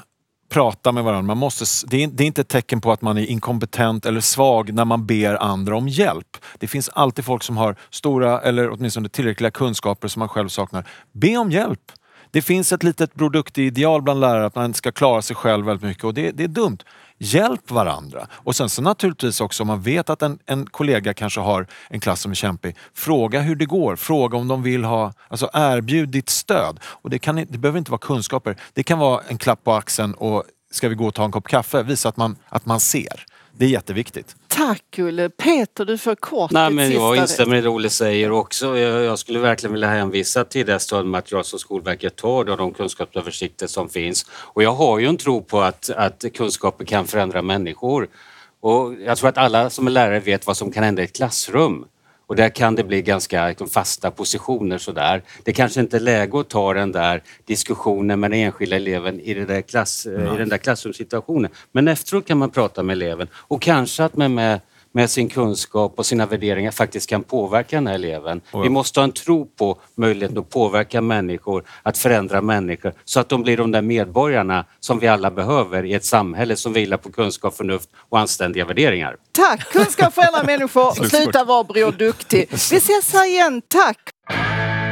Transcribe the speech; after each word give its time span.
prata 0.53 0.91
med 0.91 1.03
varandra. 1.03 1.27
Man 1.27 1.37
måste, 1.37 1.87
det, 1.87 2.03
är, 2.03 2.07
det 2.07 2.23
är 2.23 2.27
inte 2.27 2.41
ett 2.41 2.47
tecken 2.47 2.81
på 2.81 2.91
att 2.91 3.01
man 3.01 3.17
är 3.17 3.25
inkompetent 3.25 4.05
eller 4.05 4.21
svag 4.21 4.73
när 4.73 4.85
man 4.85 5.05
ber 5.05 5.35
andra 5.35 5.77
om 5.77 5.87
hjälp. 5.87 6.37
Det 6.59 6.67
finns 6.67 6.89
alltid 6.89 7.25
folk 7.25 7.43
som 7.43 7.57
har 7.57 7.75
stora 7.89 8.41
eller 8.41 8.71
åtminstone 8.71 9.09
tillräckliga 9.09 9.51
kunskaper 9.51 10.07
som 10.07 10.19
man 10.19 10.29
själv 10.29 10.49
saknar. 10.49 10.87
Be 11.11 11.37
om 11.37 11.51
hjälp! 11.51 11.91
Det 12.31 12.41
finns 12.41 12.71
ett 12.71 12.83
litet 12.83 13.15
produktideal 13.15 14.01
bland 14.01 14.19
lärare 14.19 14.45
att 14.45 14.55
man 14.55 14.73
ska 14.73 14.91
klara 14.91 15.21
sig 15.21 15.35
själv 15.35 15.65
väldigt 15.65 15.83
mycket 15.83 16.03
och 16.03 16.13
det, 16.13 16.31
det 16.31 16.43
är 16.43 16.47
dumt. 16.47 16.77
Hjälp 17.23 17.71
varandra. 17.71 18.27
Och 18.31 18.55
sen 18.55 18.69
så 18.69 18.81
naturligtvis 18.81 19.41
också 19.41 19.63
om 19.63 19.67
man 19.67 19.81
vet 19.81 20.09
att 20.09 20.21
en, 20.21 20.39
en 20.45 20.65
kollega 20.65 21.13
kanske 21.13 21.39
har 21.39 21.67
en 21.89 21.99
klass 21.99 22.21
som 22.21 22.31
är 22.31 22.35
kämpig. 22.35 22.75
Fråga 22.93 23.41
hur 23.41 23.55
det 23.55 23.65
går. 23.65 23.95
Fråga 23.95 24.37
om 24.37 24.47
de 24.47 24.63
vill 24.63 24.83
ha, 24.83 25.13
alltså 25.27 25.49
erbjud 25.53 26.09
ditt 26.09 26.29
stöd. 26.29 26.79
Och 26.83 27.09
det, 27.09 27.19
kan, 27.19 27.35
det 27.35 27.57
behöver 27.57 27.79
inte 27.79 27.91
vara 27.91 27.99
kunskaper. 27.99 28.55
Det 28.73 28.83
kan 28.83 28.99
vara 28.99 29.21
en 29.27 29.37
klapp 29.37 29.63
på 29.63 29.73
axeln 29.73 30.13
och 30.13 30.43
ska 30.71 30.89
vi 30.89 30.95
gå 30.95 31.07
och 31.07 31.13
ta 31.13 31.25
en 31.25 31.31
kopp 31.31 31.47
kaffe? 31.47 31.83
Visa 31.83 32.09
att 32.09 32.17
man, 32.17 32.35
att 32.49 32.65
man 32.65 32.79
ser. 32.79 33.25
Det 33.57 33.65
är 33.65 33.69
jätteviktigt. 33.69 34.35
Tack 34.47 34.99
Ulle. 34.99 35.29
Peter, 35.29 35.85
du 35.85 35.97
får 35.97 36.15
kort 36.15 36.51
Nej, 36.51 36.71
men 36.71 36.91
jag 36.91 37.17
instämmer 37.17 37.55
i 37.55 37.61
det 37.61 37.69
Olle 37.69 37.89
säger 37.89 38.31
också. 38.31 38.77
Jag, 38.77 39.03
jag 39.03 39.19
skulle 39.19 39.39
verkligen 39.39 39.73
vilja 39.73 39.89
hänvisa 39.89 40.43
till 40.43 40.65
det 40.65 40.79
stödmaterial 40.79 41.43
som 41.43 41.59
Skolverket 41.59 42.21
har 42.21 42.49
och 42.49 42.57
de 42.57 42.73
kunskapsöversikter 42.73 43.67
som 43.67 43.89
finns. 43.89 44.25
Och 44.31 44.63
jag 44.63 44.73
har 44.73 44.99
ju 44.99 45.07
en 45.07 45.17
tro 45.17 45.41
på 45.41 45.61
att, 45.61 45.89
att 45.89 46.25
kunskaper 46.33 46.85
kan 46.85 47.07
förändra 47.07 47.41
människor. 47.41 48.07
Och 48.61 48.93
jag 49.05 49.17
tror 49.17 49.29
att 49.29 49.37
alla 49.37 49.69
som 49.69 49.87
är 49.87 49.91
lärare 49.91 50.19
vet 50.19 50.47
vad 50.47 50.57
som 50.57 50.71
kan 50.71 50.83
hända 50.83 51.01
i 51.01 51.05
ett 51.05 51.15
klassrum. 51.15 51.85
Och 52.27 52.35
där 52.35 52.49
kan 52.49 52.75
det 52.75 52.83
bli 52.83 53.01
ganska 53.01 53.47
liksom, 53.47 53.69
fasta 53.69 54.11
positioner 54.11 54.77
sådär. 54.77 55.23
Det 55.43 55.53
kanske 55.53 55.79
inte 55.79 55.97
är 55.97 56.01
läge 56.01 56.39
att 56.39 56.49
ta 56.49 56.73
den 56.73 56.91
där 56.91 57.23
diskussionen 57.45 58.19
med 58.19 58.31
den 58.31 58.39
enskilda 58.39 58.75
eleven 58.75 59.19
i, 59.19 59.33
det 59.33 59.45
där 59.45 59.61
klass, 59.61 60.05
i 60.05 60.37
den 60.37 60.49
där 60.49 60.57
klassrumssituationen. 60.57 61.51
Men 61.71 61.87
efteråt 61.87 62.27
kan 62.27 62.37
man 62.37 62.49
prata 62.49 62.83
med 62.83 62.93
eleven 62.93 63.27
och 63.33 63.61
kanske 63.61 64.03
att 64.03 64.15
man 64.15 64.33
med 64.33 64.59
med 64.93 65.09
sin 65.09 65.29
kunskap 65.29 65.93
och 65.95 66.05
sina 66.05 66.25
värderingar 66.25 66.71
faktiskt 66.71 67.09
kan 67.09 67.23
påverka 67.23 67.75
den 67.75 67.87
här 67.87 67.95
eleven. 67.95 68.41
Vi 68.63 68.69
måste 68.69 68.99
ha 68.99 69.03
en 69.03 69.11
tro 69.11 69.45
på 69.45 69.77
möjligheten 69.95 70.37
att 70.37 70.49
påverka 70.49 71.01
människor, 71.01 71.63
att 71.83 71.97
förändra 71.97 72.41
människor 72.41 72.93
så 73.05 73.19
att 73.19 73.29
de 73.29 73.43
blir 73.43 73.57
de 73.57 73.71
där 73.71 73.81
medborgarna 73.81 74.65
som 74.79 74.99
vi 74.99 75.07
alla 75.07 75.31
behöver 75.31 75.85
i 75.85 75.93
ett 75.93 76.05
samhälle 76.05 76.55
som 76.55 76.73
vilar 76.73 76.97
på 76.97 77.11
kunskap, 77.11 77.55
förnuft 77.57 77.89
och 78.09 78.19
anständiga 78.19 78.65
värderingar. 78.65 79.17
Tack! 79.31 79.71
Kunskap 79.71 80.13
förändrar 80.13 80.43
människor. 80.43 81.05
Sluta 81.09 81.43
vara 81.43 81.63
Bror 81.63 81.91
Duktig. 81.91 82.47
Vi 82.51 82.55
ses 82.55 83.13
här 83.13 83.25
igen. 83.25 83.61
Tack! 83.67 84.82